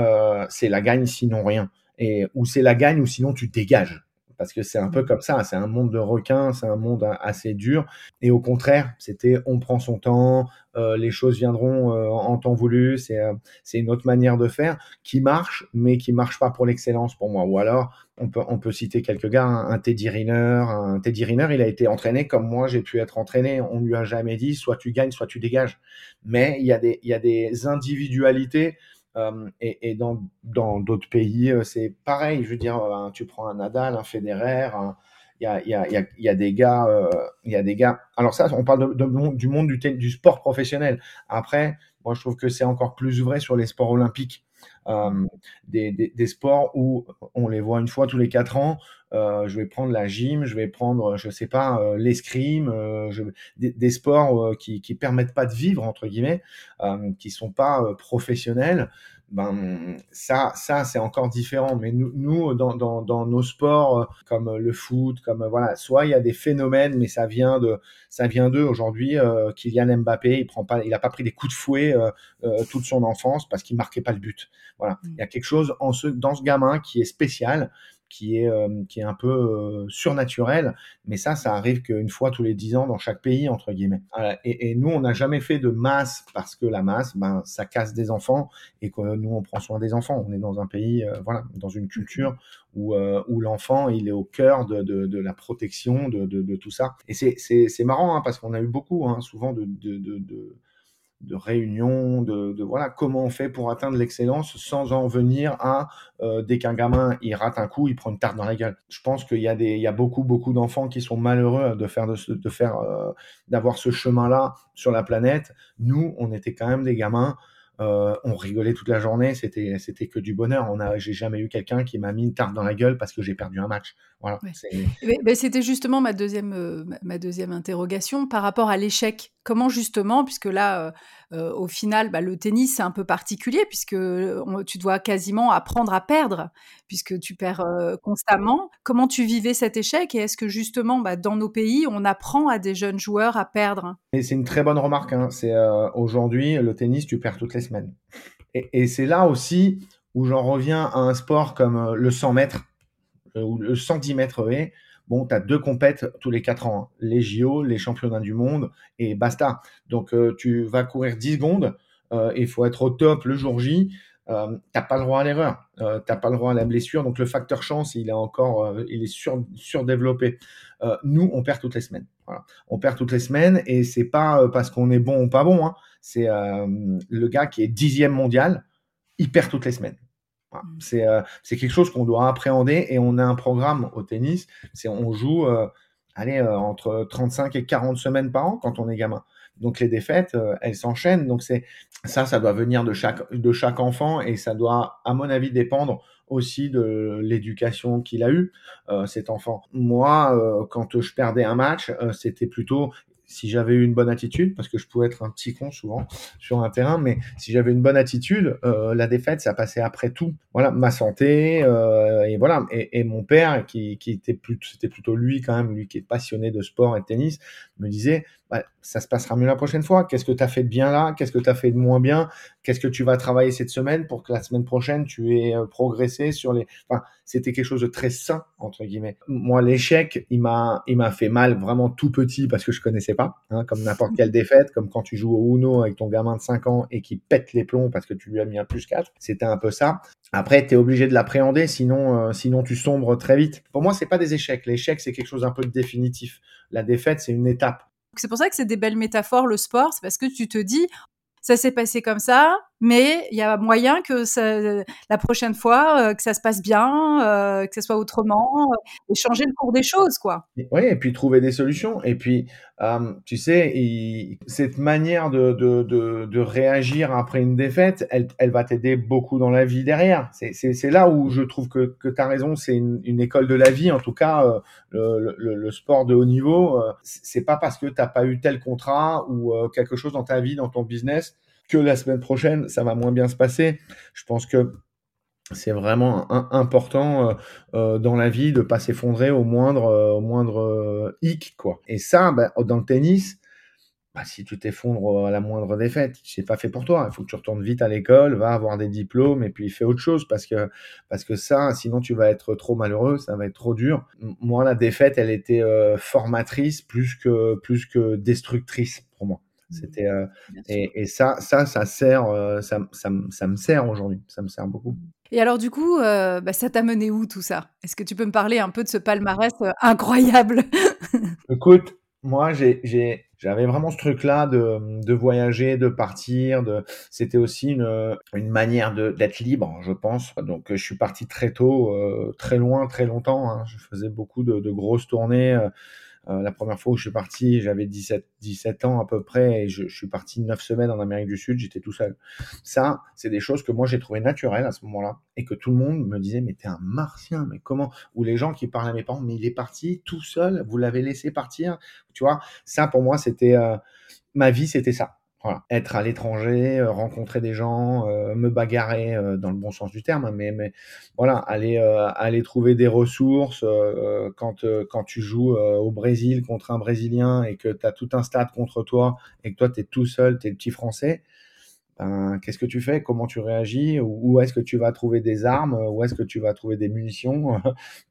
[0.48, 1.70] c'est la gagne sinon rien.
[1.98, 4.04] Et ou c'est la gagne ou sinon tu dégages
[4.42, 5.06] parce que c'est un peu mmh.
[5.06, 7.86] comme ça, c'est un monde de requins, c'est un monde assez dur.
[8.22, 12.52] Et au contraire, c'était on prend son temps, euh, les choses viendront euh, en temps
[12.52, 16.50] voulu, c'est euh, c'est une autre manière de faire qui marche, mais qui marche pas
[16.50, 17.44] pour l'excellence pour moi.
[17.44, 21.46] Ou alors, on peut, on peut citer quelques gars, un, Teddy Riner, un Teddy Riner,
[21.52, 23.60] il a été entraîné comme moi j'ai pu être entraîné.
[23.60, 25.78] On lui a jamais dit soit tu gagnes, soit tu dégages.
[26.24, 28.76] Mais il y a des, il y a des individualités
[29.16, 32.44] euh, et, dans dans d'autres pays, euh, c'est pareil.
[32.44, 34.70] Je veux dire, euh, tu prends un Nadal, un Federer,
[35.40, 36.86] il y, a, y, y, y a des gars,
[37.44, 38.00] il y a des gars.
[38.16, 41.00] Alors ça, on parle de, du monde du, du sport professionnel.
[41.28, 44.44] Après, moi, je trouve que c'est encore plus vrai sur les sports olympiques.
[44.88, 45.26] Euh,
[45.68, 48.78] des, des, des, sports où on les voit une fois tous les quatre ans.
[49.12, 53.10] Euh, je vais prendre la gym, je vais prendre, je sais pas, euh, l'escrime, euh,
[53.58, 56.42] des, des, sports qui, qui permettent pas de vivre entre guillemets,
[57.18, 58.90] qui sont pas professionnels,
[59.32, 61.76] ben ça, ça c'est encore différent.
[61.76, 66.04] Mais nous, nous dans, dans, dans, nos sports euh, comme le foot, comme voilà, soit
[66.04, 69.18] il y a des phénomènes, mais ça vient de, ça vient d'eux aujourd'hui.
[69.18, 72.10] Euh, Kylian Mbappé, il prend pas, il a pas pris des coups de fouet euh,
[72.44, 74.50] euh toute son enfance parce qu'il marquait pas le but.
[74.78, 75.08] Voilà, mmh.
[75.12, 77.70] il y a quelque chose en ce, dans ce gamin qui est spécial
[78.12, 80.74] qui est, euh, qui est un peu euh, surnaturel,
[81.06, 84.02] mais ça, ça arrive qu'une fois tous les dix ans dans chaque pays, entre guillemets.
[84.44, 87.64] Et, et nous, on n'a jamais fait de masse parce que la masse, ben, ça
[87.64, 88.50] casse des enfants
[88.82, 90.24] et que nous, on prend soin des enfants.
[90.28, 92.36] On est dans un pays, euh, voilà, dans une culture
[92.74, 96.56] où, où l'enfant, il est au cœur de, de, de la protection de, de, de,
[96.56, 96.96] tout ça.
[97.06, 99.66] Et c'est marrant, hein, parce qu'on a eu beaucoup, hein, souvent, de,
[101.22, 105.56] de de réunion, de, de, voilà comment on fait pour atteindre l'excellence sans en venir
[105.60, 105.88] à
[106.20, 108.76] euh, dès qu'un gamin il rate un coup, il prend une tarte dans la gueule.
[108.88, 111.76] Je pense qu'il y a des il y a beaucoup beaucoup d'enfants qui sont malheureux
[111.76, 113.12] de faire de, de faire euh,
[113.48, 115.52] d'avoir ce chemin là sur la planète.
[115.78, 117.36] Nous, on était quand même des gamins.
[117.80, 120.68] Euh, on rigolait toute la journée, c'était c'était que du bonheur.
[120.70, 123.12] On a, j'ai jamais eu quelqu'un qui m'a mis une tarte dans la gueule parce
[123.12, 123.94] que j'ai perdu un match.
[124.22, 124.38] Voilà.
[125.24, 130.46] Mais, c'était justement ma deuxième ma deuxième interrogation par rapport à l'échec Comment justement, puisque
[130.46, 130.92] là,
[131.32, 133.96] au final, bah, le tennis, c'est un peu particulier, puisque
[134.66, 136.50] tu dois quasiment apprendre à perdre,
[136.86, 137.66] puisque tu perds
[138.04, 138.70] constamment.
[138.84, 142.46] Comment tu vivais cet échec et est-ce que justement, bah, dans nos pays, on apprend
[142.46, 143.96] à des jeunes joueurs à perdre?
[144.14, 145.12] C'est une très bonne remarque.
[145.12, 145.30] Hein.
[145.30, 145.52] C'est
[145.94, 147.92] aujourd'hui, le tennis, tu perds toutes les semaines.
[148.54, 152.64] Et, et c'est là aussi où j'en reviens à un sport comme le 100 mètres
[153.34, 154.72] ou le 110 mètres haies
[155.08, 156.96] bon, tu as deux compètes tous les quatre ans, hein.
[157.00, 159.60] les JO, les championnats du monde, et basta.
[159.88, 161.76] Donc, euh, tu vas courir 10 secondes,
[162.12, 163.92] euh, il faut être au top le jour J.
[164.28, 167.02] Euh, t'as pas le droit à l'erreur, euh, t'as pas le droit à la blessure,
[167.02, 170.38] donc le facteur chance, il est encore, il est sur, surdéveloppé.
[171.02, 172.06] nous, on perd toutes les semaines.
[172.68, 175.66] On perd toutes les semaines et c'est pas parce qu'on est bon ou pas bon.
[175.66, 175.74] Hein.
[176.00, 178.64] C'est le gars qui est dixième mondial,
[179.18, 179.96] il perd toutes les semaines.
[180.52, 180.78] Mm.
[180.94, 184.46] Euh, c'est quelque chose qu'on doit appréhender et on a un programme au tennis.
[184.74, 185.66] C'est on joue euh,
[186.14, 189.24] allez, euh, entre 35 et 40 semaines par an quand on est gamin.
[189.60, 191.26] Donc les défaites, elles s'enchaînent.
[191.26, 191.64] Donc c'est
[192.04, 195.50] ça, ça doit venir de chaque de chaque enfant et ça doit, à mon avis,
[195.50, 198.52] dépendre aussi de l'éducation qu'il a eue,
[199.06, 199.62] cet enfant.
[199.72, 202.92] Moi, quand je perdais un match, c'était plutôt
[203.32, 206.06] si j'avais eu une bonne attitude, parce que je pouvais être un petit con souvent
[206.38, 210.10] sur un terrain, mais si j'avais une bonne attitude, euh, la défaite, ça passait après
[210.10, 210.34] tout.
[210.52, 212.66] Voilà, ma santé, euh, et voilà.
[212.70, 216.50] Et, mon père, qui, était plutôt, c'était plutôt lui quand même, lui qui est passionné
[216.50, 217.38] de sport et de tennis,
[217.78, 220.04] me disait, bah, ça se passera mieux la prochaine fois.
[220.04, 221.14] Qu'est-ce que tu as fait de bien là?
[221.16, 222.28] Qu'est-ce que tu as fait de moins bien?
[222.62, 225.66] Qu'est-ce que tu vas travailler cette semaine pour que la semaine prochaine, tu aies euh,
[225.66, 226.66] progressé sur les...
[226.88, 229.16] Enfin, c'était quelque chose de très sain, entre guillemets.
[229.26, 233.14] Moi, l'échec, il m'a, il m'a fait mal vraiment tout petit parce que je connaissais
[233.14, 236.36] pas, hein, comme n'importe quelle défaite, comme quand tu joues au Uno avec ton gamin
[236.36, 238.64] de 5 ans et qui pète les plombs parce que tu lui as mis un
[238.64, 239.12] plus 4.
[239.18, 240.02] C'était un peu ça.
[240.32, 243.62] Après, tu es obligé de l'appréhender, sinon, euh, sinon tu sombres très vite.
[243.72, 244.66] Pour moi, c'est pas des échecs.
[244.66, 246.40] L'échec, c'est quelque chose un peu de définitif.
[246.70, 247.84] La défaite, c'est une étape.
[248.16, 249.92] C'est pour ça que c'est des belles métaphores, le sport.
[249.92, 250.86] C'est parce que tu te dis,
[251.42, 254.24] ça s'est passé comme ça, mais il y a moyen que
[255.08, 258.76] la prochaine fois, euh, que ça se passe bien, euh, que ça soit autrement, euh,
[259.08, 260.48] et changer le cours des choses, quoi.
[260.72, 262.02] Oui, et puis trouver des solutions.
[262.02, 262.48] Et puis,
[263.24, 269.64] tu sais, cette manière de, réagir après une défaite, elle, va t'aider beaucoup dans la
[269.64, 270.30] vie derrière.
[270.32, 273.70] C'est là où je trouve que, que tu as raison, c'est une, école de la
[273.70, 274.44] vie, en tout cas,
[274.90, 276.82] le, sport de haut niveau.
[277.04, 280.40] c'est pas parce que tu n'as pas eu tel contrat ou quelque chose dans ta
[280.40, 281.36] vie, dans ton business,
[281.72, 283.80] que la semaine prochaine, ça va moins bien se passer.
[284.12, 284.72] Je pense que
[285.52, 287.34] c'est vraiment important euh,
[287.74, 291.80] euh, dans la vie de pas s'effondrer au moindre, euh, au moindre hic, quoi.
[291.88, 293.38] Et ça, bah, dans le tennis,
[294.14, 297.08] bah, si tu t'effondres à la moindre défaite, c'est pas fait pour toi.
[297.10, 299.84] Il faut que tu retournes vite à l'école, va avoir des diplômes et puis fais
[299.84, 300.68] autre chose parce que
[301.08, 304.06] parce que ça, sinon tu vas être trop malheureux, ça va être trop dur.
[304.42, 305.62] Moi, la défaite, elle était
[305.96, 309.40] formatrice plus que plus que destructrice pour moi.
[309.72, 310.26] C'était euh,
[310.68, 314.20] et, et, ça, ça, ça sert, euh, ça, ça, ça, me sert aujourd'hui.
[314.28, 314.96] Ça me sert beaucoup.
[315.30, 317.70] Et alors du coup, euh, bah, ça t'a mené où tout ça?
[317.82, 320.62] Est-ce que tu peux me parler un peu de ce palmarès incroyable?
[321.48, 322.80] Écoute, moi, j'ai,
[323.38, 326.62] j'avais vraiment ce truc-là de, de, voyager, de partir.
[326.62, 326.84] De...
[327.10, 330.34] C'était aussi une, une manière d'être libre, je pense.
[330.36, 331.92] Donc, je suis parti très tôt,
[332.38, 333.50] très loin, très longtemps.
[333.50, 333.64] Hein.
[333.66, 335.54] Je faisais beaucoup de, de grosses tournées.
[335.54, 335.68] Euh,
[336.28, 339.68] la première fois où je suis parti, j'avais 17, 17 ans à peu près et
[339.68, 342.16] je, je suis parti 9 semaines en Amérique du Sud, j'étais tout seul.
[342.62, 345.70] Ça, c'est des choses que moi j'ai trouvé naturelles à ce moment-là et que tout
[345.70, 347.92] le monde me disait mais t'es un martien, mais comment?
[348.14, 350.78] Ou les gens qui parlaient à mes parents, mais il est parti tout seul, vous
[350.78, 351.78] l'avez laissé partir,
[352.12, 353.76] tu vois Ça pour moi c'était euh,
[354.34, 355.18] ma vie, c'était ça.
[355.42, 355.64] Voilà.
[355.70, 359.90] Être à l'étranger, euh, rencontrer des gens, euh, me bagarrer euh, dans le bon sens
[359.90, 360.72] du terme, mais, mais
[361.16, 363.64] voilà, aller, aller trouver des ressources
[364.36, 368.22] quand, quand tu joues au Brésil contre un Brésilien et que tu as tout un
[368.22, 371.22] stade contre toi et que toi tu es tout seul, tu es le petit Français,
[372.04, 373.02] ben, qu'est-ce que tu fais?
[373.02, 374.00] Comment tu réagis?
[374.00, 375.74] Où est-ce que tu vas trouver des armes?
[375.74, 377.60] Où est-ce que tu vas trouver des munitions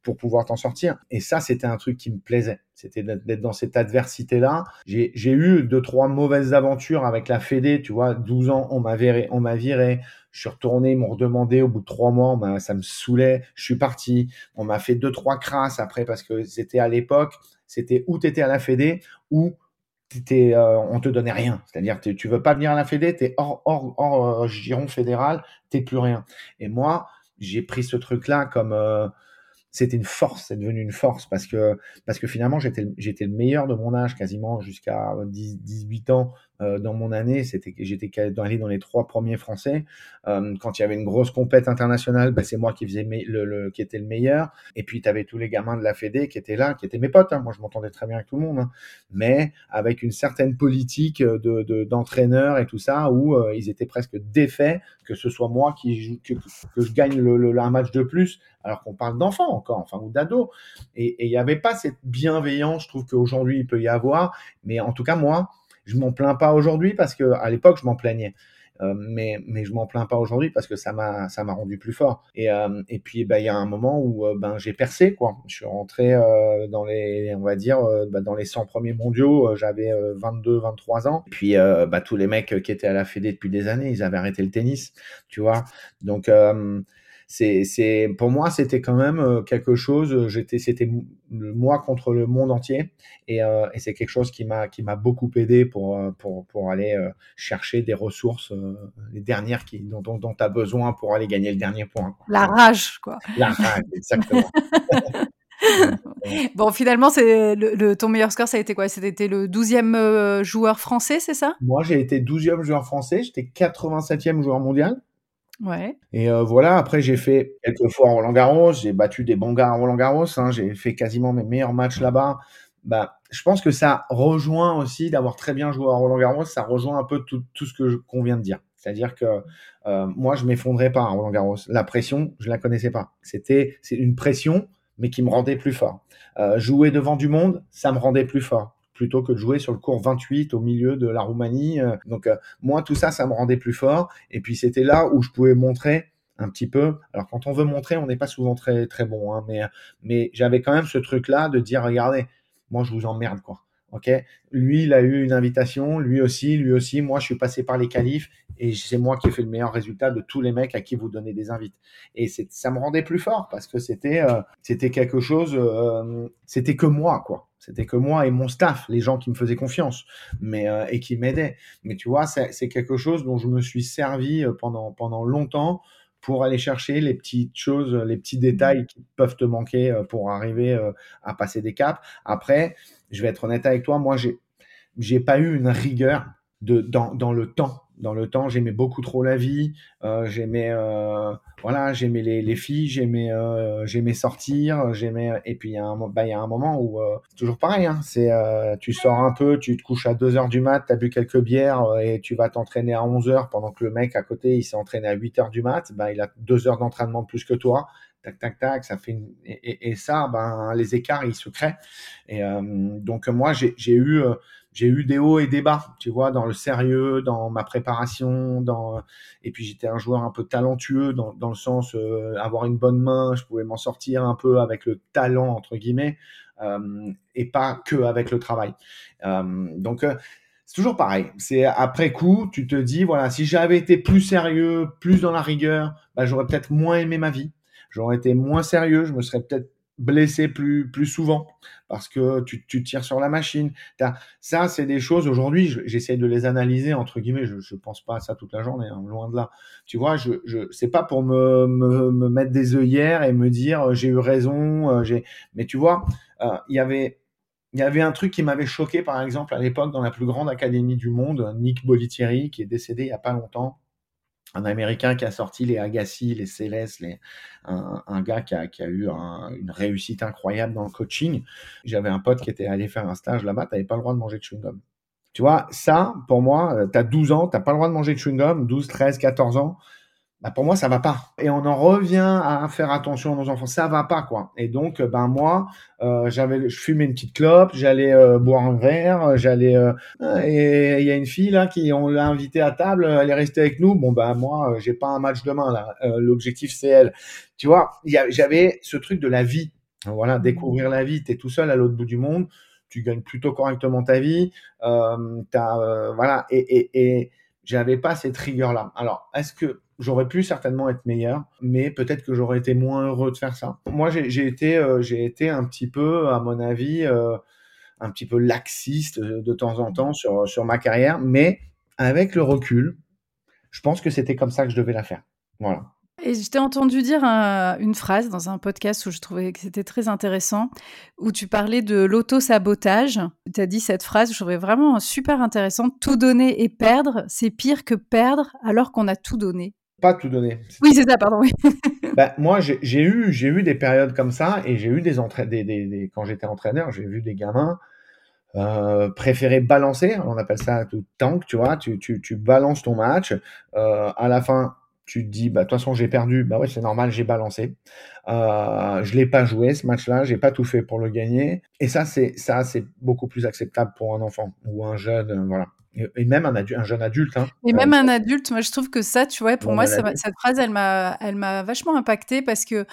[0.03, 0.97] pour pouvoir t'en sortir?
[1.09, 2.59] Et ça, c'était un truc qui me plaisait.
[2.73, 4.63] C'était d'être dans cette adversité-là.
[4.85, 7.81] J'ai eu deux, trois mauvaises aventures avec la Fédé.
[7.81, 10.01] Tu vois, 12 ans, on m'a viré, on m'a viré.
[10.31, 12.59] Je suis retourné, ils m'ont redemandé au bout de trois mois.
[12.59, 13.43] ça me saoulait.
[13.55, 14.31] Je suis parti.
[14.55, 17.33] On m'a fait deux, trois crasses après parce que c'était à l'époque,
[17.67, 19.55] c'était où tu étais à la Fédé ou
[20.31, 21.61] euh, on te donnait rien.
[21.65, 24.87] C'est-à-dire, tu veux pas venir à la Fédé, tu es hors, hors, hors euh, giron
[24.87, 26.25] fédéral, t'es plus rien.
[26.59, 27.07] Et moi,
[27.39, 29.07] j'ai pris ce truc-là comme euh,
[29.71, 33.31] c'était une force, c'est devenu une force parce que parce que finalement j'étais j'étais le
[33.31, 38.43] meilleur de mon âge quasiment jusqu'à 18 ans euh, dans mon année, c'était j'étais dans
[38.43, 39.85] les trois premiers français.
[40.27, 43.45] Euh, quand il y avait une grosse compète internationale, bah, c'est moi qui faisais le,
[43.45, 44.51] le, qui était le meilleur.
[44.75, 46.99] Et puis tu avais tous les gamins de la Fédé qui étaient là, qui étaient
[46.99, 47.33] mes potes.
[47.33, 47.39] Hein.
[47.39, 48.71] Moi, je m'entendais très bien avec tout le monde, hein.
[49.11, 54.17] mais avec une certaine politique de d'entraîneur et tout ça où euh, ils étaient presque
[54.17, 56.33] défaits que ce soit moi qui que,
[56.75, 59.97] que je gagne le, le, un match de plus, alors qu'on parle d'enfants encore, enfin
[60.01, 60.47] ou d'ados.
[60.95, 64.37] Et il n'y avait pas cette bienveillance, je trouve qu'aujourd'hui il peut y avoir.
[64.63, 65.49] Mais en tout cas moi,
[65.91, 68.33] je m'en plains pas aujourd'hui parce que à l'époque je m'en plaignais.
[68.81, 71.77] Euh, mais mais je m'en plains pas aujourd'hui parce que ça m'a ça m'a rendu
[71.77, 72.23] plus fort.
[72.33, 75.13] Et euh, et puis bah il y a un moment où euh, ben j'ai percé
[75.13, 75.37] quoi.
[75.47, 76.13] Je suis rentré
[76.69, 81.23] dans les on va dire bah, dans les 100 premiers mondiaux j'avais 22 23 ans.
[81.27, 84.03] Et puis bah tous les mecs qui étaient à la Fédé depuis des années ils
[84.03, 84.93] avaient arrêté le tennis
[85.27, 85.65] tu vois.
[86.01, 86.29] Donc
[87.31, 90.13] c'est, c'est, pour moi, c'était quand même euh, quelque chose.
[90.13, 90.89] Euh, j'étais, c'était
[91.29, 92.91] moi contre le monde entier,
[93.29, 96.71] et, euh, et c'est quelque chose qui m'a, qui m'a beaucoup aidé pour, pour, pour
[96.71, 96.93] aller
[97.37, 98.51] chercher des ressources,
[99.13, 102.13] les dernières qui, dont, dont, dont tu as besoin pour aller gagner le dernier point.
[102.17, 102.25] Quoi.
[102.27, 103.17] La rage, quoi.
[103.37, 104.49] La rage, exactement.
[106.55, 108.89] bon, finalement, c'est le, le, ton meilleur score, ça a été quoi?
[108.89, 111.55] C'était le 12e joueur français, c'est ça?
[111.61, 115.01] Moi, j'ai été 12e joueur français, j'étais 87e joueur mondial.
[115.61, 115.97] Ouais.
[116.11, 119.69] Et euh, voilà, après j'ai fait quelques fois Roland Garros, j'ai battu des bons gars
[119.69, 122.39] à Roland Garros, hein, j'ai fait quasiment mes meilleurs matchs là-bas.
[122.83, 126.63] Bah, je pense que ça rejoint aussi d'avoir très bien joué à Roland Garros, ça
[126.63, 128.59] rejoint un peu tout, tout ce que qu'on vient de dire.
[128.75, 129.43] C'est-à-dire que
[129.85, 131.57] euh, moi, je m'effondrais pas à Roland Garros.
[131.67, 133.11] La pression, je la connaissais pas.
[133.21, 136.03] C'était c'est une pression, mais qui me rendait plus fort.
[136.39, 139.71] Euh, jouer devant du monde, ça me rendait plus fort plutôt que de jouer sur
[139.71, 141.81] le cours 28 au milieu de la Roumanie.
[141.81, 141.95] Euh.
[142.05, 144.09] Donc euh, moi, tout ça, ça me rendait plus fort.
[144.29, 146.97] Et puis c'était là où je pouvais montrer un petit peu.
[147.13, 149.61] Alors quand on veut montrer, on n'est pas souvent très très bon, hein, mais
[150.01, 152.27] mais j'avais quand même ce truc là de dire regardez,
[152.71, 153.61] moi je vous emmerde quoi.
[153.91, 154.09] Ok,
[154.51, 157.01] lui il a eu une invitation, lui aussi, lui aussi.
[157.01, 159.73] Moi je suis passé par les qualifs et c'est moi qui ai fait le meilleur
[159.73, 161.75] résultat de tous les mecs à qui vous donnez des invites.
[162.15, 165.59] Et ça me rendait plus fort parce que c'était euh, c'était quelque chose,
[166.45, 167.51] c'était que moi quoi.
[167.61, 170.05] C'était que moi et mon staff, les gens qui me faisaient confiance,
[170.39, 171.57] mais euh, et qui m'aidaient.
[171.83, 175.81] Mais tu vois, c'est quelque chose dont je me suis servi euh, pendant pendant longtemps
[176.21, 180.31] pour aller chercher les petites choses, les petits détails qui peuvent te manquer euh, pour
[180.31, 180.77] arriver
[181.23, 181.99] à passer des caps.
[182.25, 182.75] Après,
[183.09, 184.39] je vais être honnête avec toi, moi j'ai
[184.97, 186.25] j'ai pas eu une rigueur
[186.61, 189.73] de dans dans le temps dans le temps, j'aimais beaucoup trop la vie.
[190.03, 195.31] Euh, j'aimais, euh, voilà, j'aimais les, les filles, j'aimais, euh, j'aimais sortir, j'aimais.
[195.45, 197.85] Et puis il y a un, bah, y a un moment où c'est toujours pareil.
[197.85, 198.29] Hein, c'est,
[198.79, 201.39] tu sors un peu, tu te couches à 2 heures du mat, t'as bu quelques
[201.39, 204.63] bières et tu vas t'entraîner à 11 heures pendant que le mec à côté il
[204.63, 205.91] s'est entraîné à 8 heures du mat.
[205.95, 207.87] Ben il a deux heures d'entraînement de plus que toi.
[208.23, 211.77] Tac, tac, tac, ça fait et, ça, ben les écarts ils se créent.
[212.27, 212.41] Et
[212.99, 214.23] donc moi j'ai eu
[214.73, 218.61] j'ai eu des hauts et des bas, tu vois, dans le sérieux, dans ma préparation,
[218.61, 219.01] dans
[219.43, 222.77] et puis j'étais un joueur un peu talentueux dans, dans le sens euh, avoir une
[222.77, 226.17] bonne main, je pouvais m'en sortir un peu avec le talent entre guillemets
[226.61, 228.73] euh, et pas que avec le travail.
[229.25, 230.15] Euh, donc euh,
[230.65, 231.27] c'est toujours pareil.
[231.37, 235.41] C'est après coup, tu te dis voilà, si j'avais été plus sérieux, plus dans la
[235.41, 237.51] rigueur, bah, j'aurais peut-être moins aimé ma vie.
[237.89, 239.69] J'aurais été moins sérieux, je me serais peut-être
[240.01, 241.47] blessé plus, plus souvent
[241.91, 243.73] parce que tu, tu tires sur la machine.
[244.39, 248.15] Ça, c'est des choses, aujourd'hui, j'essaie de les analyser, entre guillemets, je ne pense pas
[248.15, 249.49] à ça toute la journée, hein, loin de là.
[249.85, 253.49] Tu vois, je, je c'est pas pour me, me, me, mettre des œillères et me
[253.49, 255.25] dire euh, j'ai eu raison, euh, j'ai...
[255.53, 256.05] mais tu vois,
[256.39, 257.19] euh, il y avait
[257.73, 260.25] il y avait un truc qui m'avait choqué, par exemple, à l'époque, dans la plus
[260.25, 263.79] grande académie du monde, Nick Bolitieri, qui est décédé il y a pas longtemps,
[264.53, 267.19] un Américain qui a sorti les Agassi, les Célestes, les,
[267.65, 271.43] un, gars qui a, eu un, une réussite incroyable dans le coaching.
[271.85, 274.13] J'avais un pote qui était allé faire un stage là-bas, tu n'avais pas le droit
[274.13, 274.79] de manger de chewing-gum.
[275.33, 278.13] Tu vois, ça, pour moi, tu as 12 ans, tu pas le droit de manger
[278.13, 279.77] de chewing-gum, 12, 13, 14 ans
[280.41, 281.33] bah pour moi ça va pas.
[281.39, 283.67] Et on en revient à faire attention à nos enfants.
[283.67, 284.51] Ça va pas quoi.
[284.57, 285.67] Et donc euh, ben moi
[286.01, 289.93] euh, j'avais je fumais une petite clope j'allais euh, boire un verre j'allais euh,
[290.43, 293.33] et il y a une fille là qui on l'a invitée à table elle est
[293.35, 293.93] restée avec nous.
[293.93, 295.95] Bon ben moi j'ai pas un match demain là.
[296.17, 297.13] L'objectif c'est elle.
[297.57, 297.91] Tu vois
[298.29, 299.71] j'avais ce truc de la vie.
[300.07, 301.23] Voilà découvrir la vie.
[301.23, 302.47] T'es tout seul à l'autre bout du monde.
[302.89, 304.51] Tu gagnes plutôt correctement ta vie.
[304.83, 306.47] Euh, as, voilà.
[306.49, 307.31] Et, et, et
[307.63, 312.23] j'avais pas cette rigueur là alors est-ce que j'aurais pu certainement être meilleur, mais peut-être
[312.23, 313.79] que j'aurais été moins heureux de faire ça.
[313.89, 317.37] Moi, j'ai été, euh, été un petit peu, à mon avis, euh,
[317.99, 321.59] un petit peu laxiste de temps en temps sur, sur ma carrière, mais
[321.97, 322.97] avec le recul,
[323.69, 325.21] je pense que c'était comme ça que je devais la faire.
[325.59, 325.83] Voilà.
[326.23, 329.83] Et je t'ai entendu dire une phrase dans un podcast où je trouvais que c'était
[329.83, 330.69] très intéressant,
[331.17, 333.19] où tu parlais de l'auto-sabotage.
[333.53, 335.93] Tu as dit cette phrase, je trouvais vraiment super intéressante.
[335.99, 339.73] Tout donner et perdre, c'est pire que perdre alors qu'on a tout donné.
[340.01, 340.59] Pas tout donner.
[340.81, 341.39] Oui, c'est ça, pardon.
[341.39, 341.51] Oui.
[342.17, 345.51] bah, moi, j'ai eu, eu des périodes comme ça et j'ai eu des entraînements.
[345.51, 347.79] Des, des, quand j'étais entraîneur, j'ai vu des gamins
[348.55, 350.17] euh, préférer balancer.
[350.25, 351.77] On appelle ça tout tank, tu vois.
[351.77, 353.33] Tu, tu, tu balances ton match.
[353.75, 356.43] Euh, à la fin, tu te dis, bah, de toute façon, j'ai perdu.
[356.43, 357.75] Bah ouais, c'est normal, j'ai balancé.
[358.27, 361.61] Euh, je l'ai pas joué ce match-là, j'ai pas tout fait pour le gagner.
[361.79, 365.67] Et ça, c'est ça, c'est beaucoup plus acceptable pour un enfant ou un jeune, voilà.
[365.93, 367.35] Et, même un, un, jeune adulte.
[367.35, 367.47] Hein.
[367.67, 370.57] Et même un adulte, moi, je trouve que ça, tu vois, pour moi, cette phrase,
[370.57, 372.85] elle m'a, elle m'a vachement impacté parce que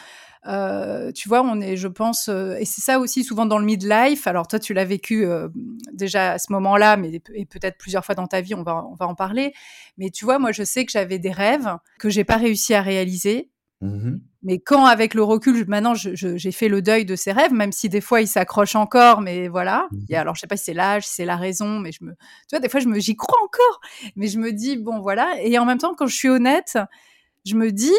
[0.47, 3.65] euh, tu vois, on est, je pense, euh, et c'est ça aussi souvent dans le
[3.65, 4.27] midlife.
[4.27, 5.49] Alors toi, tu l'as vécu euh,
[5.93, 8.95] déjà à ce moment-là, mais et peut-être plusieurs fois dans ta vie, on va, on
[8.95, 9.53] va en parler.
[9.97, 12.83] Mais tu vois, moi, je sais que j'avais des rêves que j'ai pas réussi à
[12.83, 13.51] réaliser.
[13.81, 17.73] Mmh mais quand, avec le recul, maintenant, j'ai fait le deuil de ces rêves, même
[17.73, 19.89] si des fois ils s'accrochent encore, mais voilà.
[19.91, 22.13] Mmh alors, je sais pas si c'est l'âge, si c'est la raison, mais je me,
[22.13, 23.81] tu vois, des fois, je me, j'y crois encore,
[24.15, 25.35] mais je me dis, bon, voilà.
[25.43, 26.79] Et en même temps, quand je suis honnête,
[27.45, 27.93] je me dis,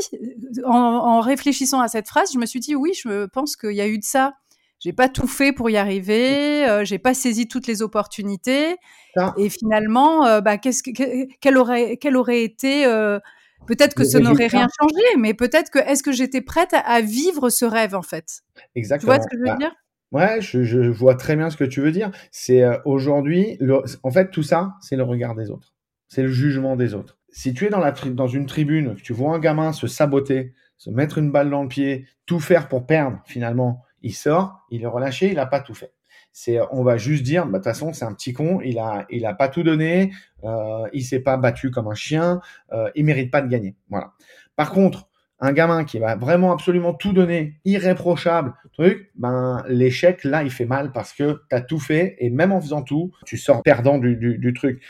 [0.66, 3.88] en, réfléchissant à cette phrase, je me suis dit, oui, je pense qu'il y a
[3.88, 4.36] eu de ça.
[4.80, 8.78] J'ai pas tout fait pour y arriver, euh, j'ai pas saisi toutes les opportunités,
[9.38, 13.20] et finalement, euh, bah, qu'est-ce que, quel aurait, quel aurait été, euh,
[13.68, 17.50] peut-être que ça n'aurait rien changé, mais peut-être que est-ce que j'étais prête à, vivre
[17.50, 18.42] ce rêve en fait?
[18.76, 19.14] Exactement.
[19.14, 19.76] Tu vois ce que je veux bah, dire?
[20.12, 22.12] Ouais, je, je, vois très bien ce que tu veux dire.
[22.32, 23.60] C'est aujourd'hui,
[24.04, 25.76] en fait, tout ça, c'est le regard des autres,
[26.08, 29.14] c'est le jugement des autres si tu es dans, la dans une tribune, que tu
[29.14, 32.86] vois un gamin se saboter, se mettre une balle dans le pied, tout faire pour
[32.86, 35.94] perdre, finalement, il sort, il est relâché, il n'a pas tout fait.
[36.32, 39.06] C'est, on va juste dire, bah, de toute façon, c'est un petit con, il a,
[39.10, 40.12] il a pas tout donné,
[40.44, 42.40] euh, il s'est pas battu comme un chien,
[42.72, 43.76] euh, il mérite pas de gagner.
[43.90, 44.12] Voilà.
[44.56, 50.44] Par contre, un gamin qui va vraiment absolument tout donner, irréprochable, truc, ben l'échec là,
[50.44, 53.38] il fait mal parce que tu as tout fait et même en faisant tout, tu
[53.38, 54.82] sors perdant du, du, du truc.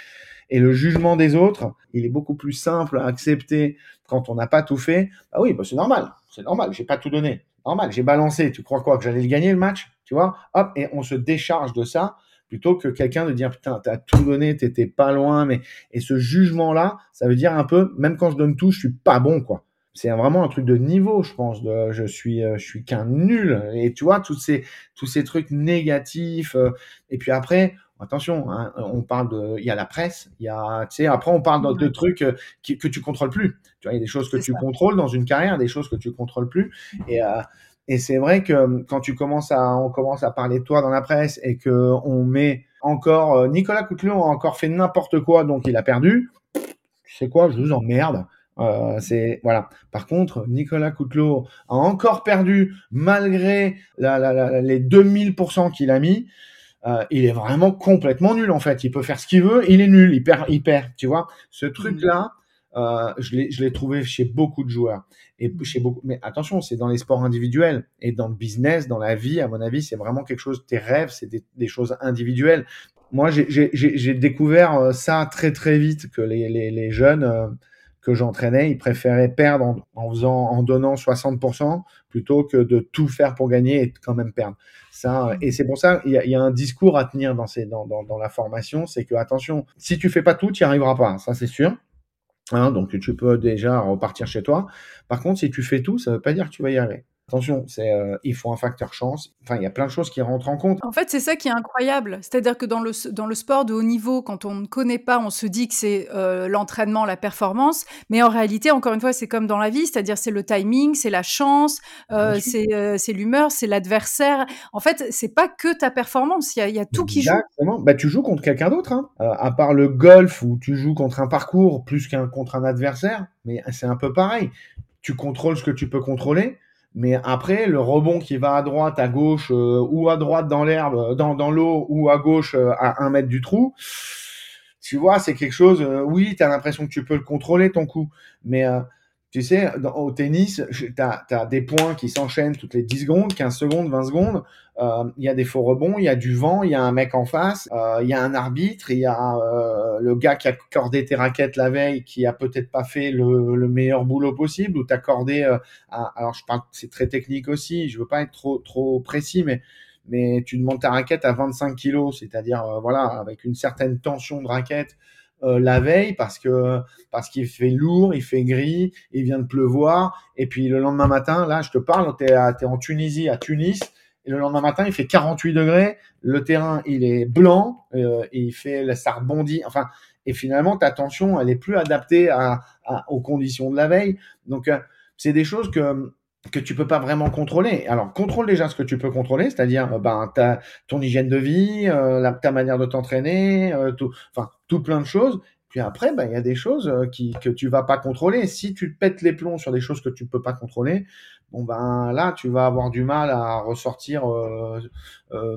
[0.49, 4.47] Et le jugement des autres, il est beaucoup plus simple à accepter quand on n'a
[4.47, 5.09] pas tout fait.
[5.31, 7.45] Ah oui, bah c'est normal, c'est normal, j'ai pas tout donné.
[7.69, 8.51] Normal, j'ai balancé.
[8.51, 9.91] Tu crois quoi que j'allais le gagner le match?
[10.03, 10.35] Tu vois?
[10.55, 12.15] Hop, et on se décharge de ça
[12.47, 16.17] plutôt que quelqu'un de dire putain t'as tout donné, t'étais pas loin, mais et ce
[16.17, 19.19] jugement là, ça veut dire un peu même quand je donne tout, je suis pas
[19.19, 19.65] bon quoi.
[19.93, 21.61] C'est vraiment un truc de niveau, je pense.
[21.61, 23.61] De, je suis, euh, je suis qu'un nul.
[23.73, 24.63] Et tu vois, tous ces,
[24.95, 26.55] tous ces trucs négatifs.
[26.55, 26.71] Euh,
[27.09, 30.49] et puis après, Attention, hein, on parle de, il y a la presse, il y
[30.49, 32.33] a, tu sais, après on parle de, trucs euh,
[32.63, 33.57] que tu contrôles plus.
[33.81, 35.89] Tu vois, il y a des choses que tu contrôles dans une carrière, des choses
[35.89, 36.71] que tu contrôles plus.
[37.07, 37.41] Et, euh,
[37.89, 40.81] et c'est vrai que euh, quand tu commences à, on commence à parler de toi
[40.81, 45.43] dans la presse et que on met encore, Nicolas Coutelon a encore fait n'importe quoi,
[45.43, 46.31] donc il a perdu.
[47.03, 48.25] C'est quoi, je vous emmerde.
[48.59, 49.69] Euh, c'est voilà.
[49.91, 55.99] Par contre, Nicolas Coutelot a encore perdu malgré la, la, la, les 2000% qu'il a
[55.99, 56.27] mis.
[56.85, 58.83] Euh, il est vraiment complètement nul en fait.
[58.83, 60.91] Il peut faire ce qu'il veut, il est nul, il perd, il perd.
[60.97, 62.31] Tu vois, ce truc-là,
[62.75, 65.03] euh, je l'ai trouvé chez beaucoup de joueurs
[65.39, 66.01] et chez beaucoup.
[66.03, 69.41] Mais attention, c'est dans les sports individuels et dans le business, dans la vie.
[69.41, 70.65] À mon avis, c'est vraiment quelque chose.
[70.67, 72.65] Tes rêves, c'est des, choses individuelles.
[73.11, 77.47] Moi, j'ai découvert euh, ça très très vite que les, les, les jeunes euh,
[78.09, 83.07] que j'entraînais, ils préféraient perdre en, en, faisant, en donnant 60% plutôt que de tout
[83.07, 84.57] faire pour gagner et quand même perdre.
[84.91, 87.65] Ça, et c'est pour ça il y, y, a un discours à tenir dans, ces,
[87.65, 90.67] dans, dans, dans la formation, c'est que attention, si tu fais pas tout, tu n'y
[90.67, 91.75] arriveras pas, ça c'est sûr.
[92.51, 94.65] Hein, donc tu peux déjà repartir chez toi.
[95.07, 96.77] Par contre, si tu fais tout, ça ne veut pas dire que tu vas y
[96.77, 97.05] arriver.
[97.29, 99.35] Attention, c'est euh, il faut un facteur chance.
[99.43, 100.79] Enfin, il y a plein de choses qui rentrent en compte.
[100.81, 102.17] En fait, c'est ça qui est incroyable.
[102.23, 105.19] C'est-à-dire que dans le, dans le sport de haut niveau, quand on ne connaît pas,
[105.19, 107.85] on se dit que c'est euh, l'entraînement, la performance.
[108.09, 109.85] Mais en réalité, encore une fois, c'est comme dans la vie.
[109.85, 114.47] C'est-à-dire, c'est le timing, c'est la chance, euh, c'est l'humeur, c'est l'adversaire.
[114.73, 116.55] En fait, c'est pas que ta performance.
[116.55, 117.29] Il y a, y a, tout qui joue.
[117.29, 117.77] Exactement.
[117.79, 118.91] Bah, tu joues contre quelqu'un d'autre.
[118.91, 119.07] Hein.
[119.19, 123.27] à part le golf où tu joues contre un parcours plus qu'un contre un adversaire.
[123.45, 124.49] Mais c'est un peu pareil.
[125.03, 126.57] Tu contrôles ce que tu peux contrôler
[126.99, 130.65] mais après, le rebond qui va à droite, à gauche, euh, ou à droite dans
[130.65, 133.73] l'herbe, euh, dans, dans l'eau, ou à gauche euh, à un mètre du trou,
[134.81, 137.85] tu vois, c'est quelque chose, oui, tu as l'impression que tu peux le contrôler, ton
[137.85, 138.09] coup.
[138.43, 138.65] Mais
[139.31, 143.55] tu sais, au tennis, tu as, des points qui s'enchaînent toutes les 10 secondes, 15
[143.55, 144.43] secondes, 20 secondes.
[144.79, 146.81] Euh, il y a des faux rebonds, il y a du vent, il y a
[146.81, 150.15] un mec en face, euh, il y a un arbitre, il y a euh, le
[150.15, 154.05] gars qui a accordé tes raquettes la veille qui a peut-être pas fait le, meilleur
[154.05, 155.43] boulot possible ou t'accordé.
[155.89, 157.89] alors je parle, c'est très technique aussi.
[157.89, 159.61] Je veux pas être trop trop précis, mais
[160.07, 164.47] mais tu demandes ta raquette à 25 kilos, c'est-à-dire voilà avec une certaine tension de
[164.47, 164.97] raquette
[165.41, 166.79] la veille parce que
[167.11, 171.07] parce qu'il fait lourd, il fait gris, il vient de pleuvoir, et puis le lendemain
[171.07, 173.79] matin, là, je te parle, t'es es en Tunisie, à Tunis,
[174.25, 178.51] et le lendemain matin, il fait 48 degrés, le terrain, il est blanc, et il
[178.51, 179.85] fait, ça rebondit, enfin,
[180.25, 182.61] et finalement, ta tension, elle est plus adaptée à,
[183.07, 184.19] aux conditions de la veille.
[184.45, 184.69] Donc,
[185.17, 186.13] c'est des choses que
[186.51, 187.85] que tu peux pas vraiment contrôler.
[187.87, 191.37] Alors, contrôle déjà ce que tu peux contrôler, c'est-à-dire euh, ben, ta, ton hygiène de
[191.37, 195.39] vie, euh, la, ta manière de t'entraîner, euh, tout, enfin, tout plein de choses.
[195.67, 198.47] Puis après, ben, il y a des choses qui, que tu vas pas contrôler.
[198.47, 201.05] Si tu te pètes les plombs sur des choses que tu peux pas contrôler,
[201.51, 204.23] bon ben là, tu vas avoir du mal à ressortir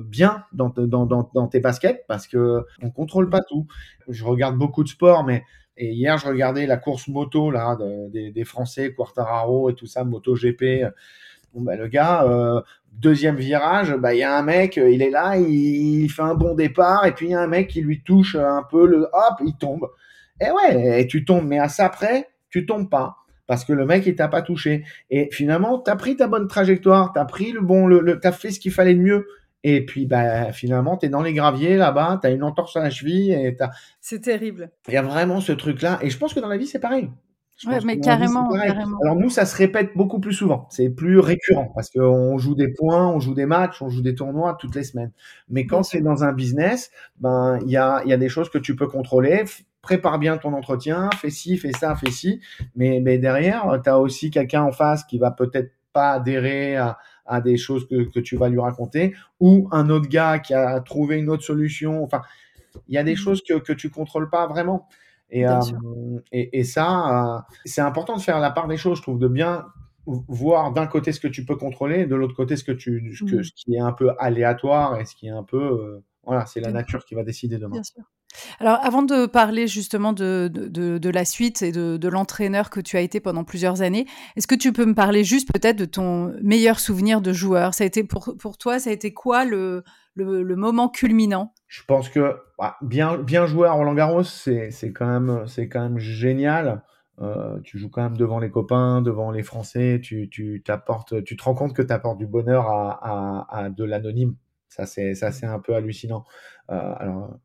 [0.03, 3.67] bien dans, dans, dans, tes baskets parce que on contrôle pas tout.
[4.07, 5.43] Je regarde beaucoup de sport, mais
[5.77, 7.77] et hier, je regardais la course moto là
[8.11, 10.85] des, des, Français, Quartararo et tout ça, Moto GP.
[11.53, 12.61] Bon, bah, le gars, euh,
[12.93, 16.55] deuxième virage, bah, il y a un mec, il est là, il, fait un bon
[16.55, 19.39] départ, et puis il y a un mec qui lui touche un peu le, hop,
[19.45, 19.89] il tombe.
[20.41, 23.17] Et ouais, et tu tombes, mais à ça près, tu tombes pas.
[23.47, 24.83] Parce que le mec, il t'a pas touché.
[25.09, 28.19] Et finalement, tu as pris ta bonne trajectoire, tu as pris le bon, le, le
[28.25, 29.27] as fait ce qu'il fallait de mieux.
[29.63, 32.81] Et puis, bah, finalement, tu es dans les graviers là-bas, tu as une entorse à
[32.81, 33.31] la cheville.
[33.31, 33.55] et
[34.01, 34.71] C'est terrible.
[34.87, 35.99] Il y a vraiment ce truc-là.
[36.01, 37.09] Et je pense que dans la vie, c'est pareil.
[37.65, 40.67] Ouais, mais carrément, carrément, Alors nous, ça se répète beaucoup plus souvent.
[40.69, 44.15] C'est plus récurrent parce qu'on joue des points, on joue des matchs, on joue des
[44.15, 45.11] tournois toutes les semaines.
[45.49, 48.57] Mais quand c'est dans un business, ben il y a, y a des choses que
[48.57, 49.43] tu peux contrôler.
[49.83, 52.41] Prépare bien ton entretien, fais ci, fais ça, fais ci.
[52.75, 56.97] Mais, mais derrière, tu as aussi quelqu'un en face qui va peut-être pas adhérer à,
[57.25, 60.79] à des choses que, que, tu vas lui raconter, ou un autre gars qui a
[60.81, 62.03] trouvé une autre solution.
[62.03, 62.21] Enfin,
[62.87, 63.17] il y a des mmh.
[63.17, 64.87] choses que, que tu contrôles pas vraiment.
[65.29, 65.59] Et, euh,
[66.31, 69.27] et, et, ça, euh, c'est important de faire la part des choses, je trouve, de
[69.27, 69.65] bien
[70.05, 73.15] voir d'un côté ce que tu peux contrôler, et de l'autre côté ce que tu,
[73.15, 73.43] ce, que, mmh.
[73.43, 76.59] ce qui est un peu aléatoire et ce qui est un peu, euh, voilà, c'est
[76.59, 77.75] la nature qui va décider demain.
[77.75, 78.03] Bien sûr.
[78.59, 83.01] Alors, avant de parler justement de, de, la suite et de, l'entraîneur que tu as
[83.01, 84.05] été pendant plusieurs années,
[84.35, 87.73] est-ce que tu peux me parler juste peut-être de ton meilleur souvenir de joueur?
[87.73, 89.83] Ça a été pour, pour toi, ça a été quoi le,
[90.15, 91.53] le, moment culminant?
[91.67, 95.97] Je pense que bah, bien, bien jouer à Roland Garros, c'est quand, même, quand même
[95.97, 96.83] génial.
[97.21, 101.43] Euh, tu joues quand même devant les copains, devant les Français, tu, tu, tu te
[101.43, 104.35] rends compte que tu apportes du bonheur à, à, à de l'anonyme.
[104.67, 106.25] Ça, c'est un peu hallucinant.
[106.71, 107.37] Euh, alors,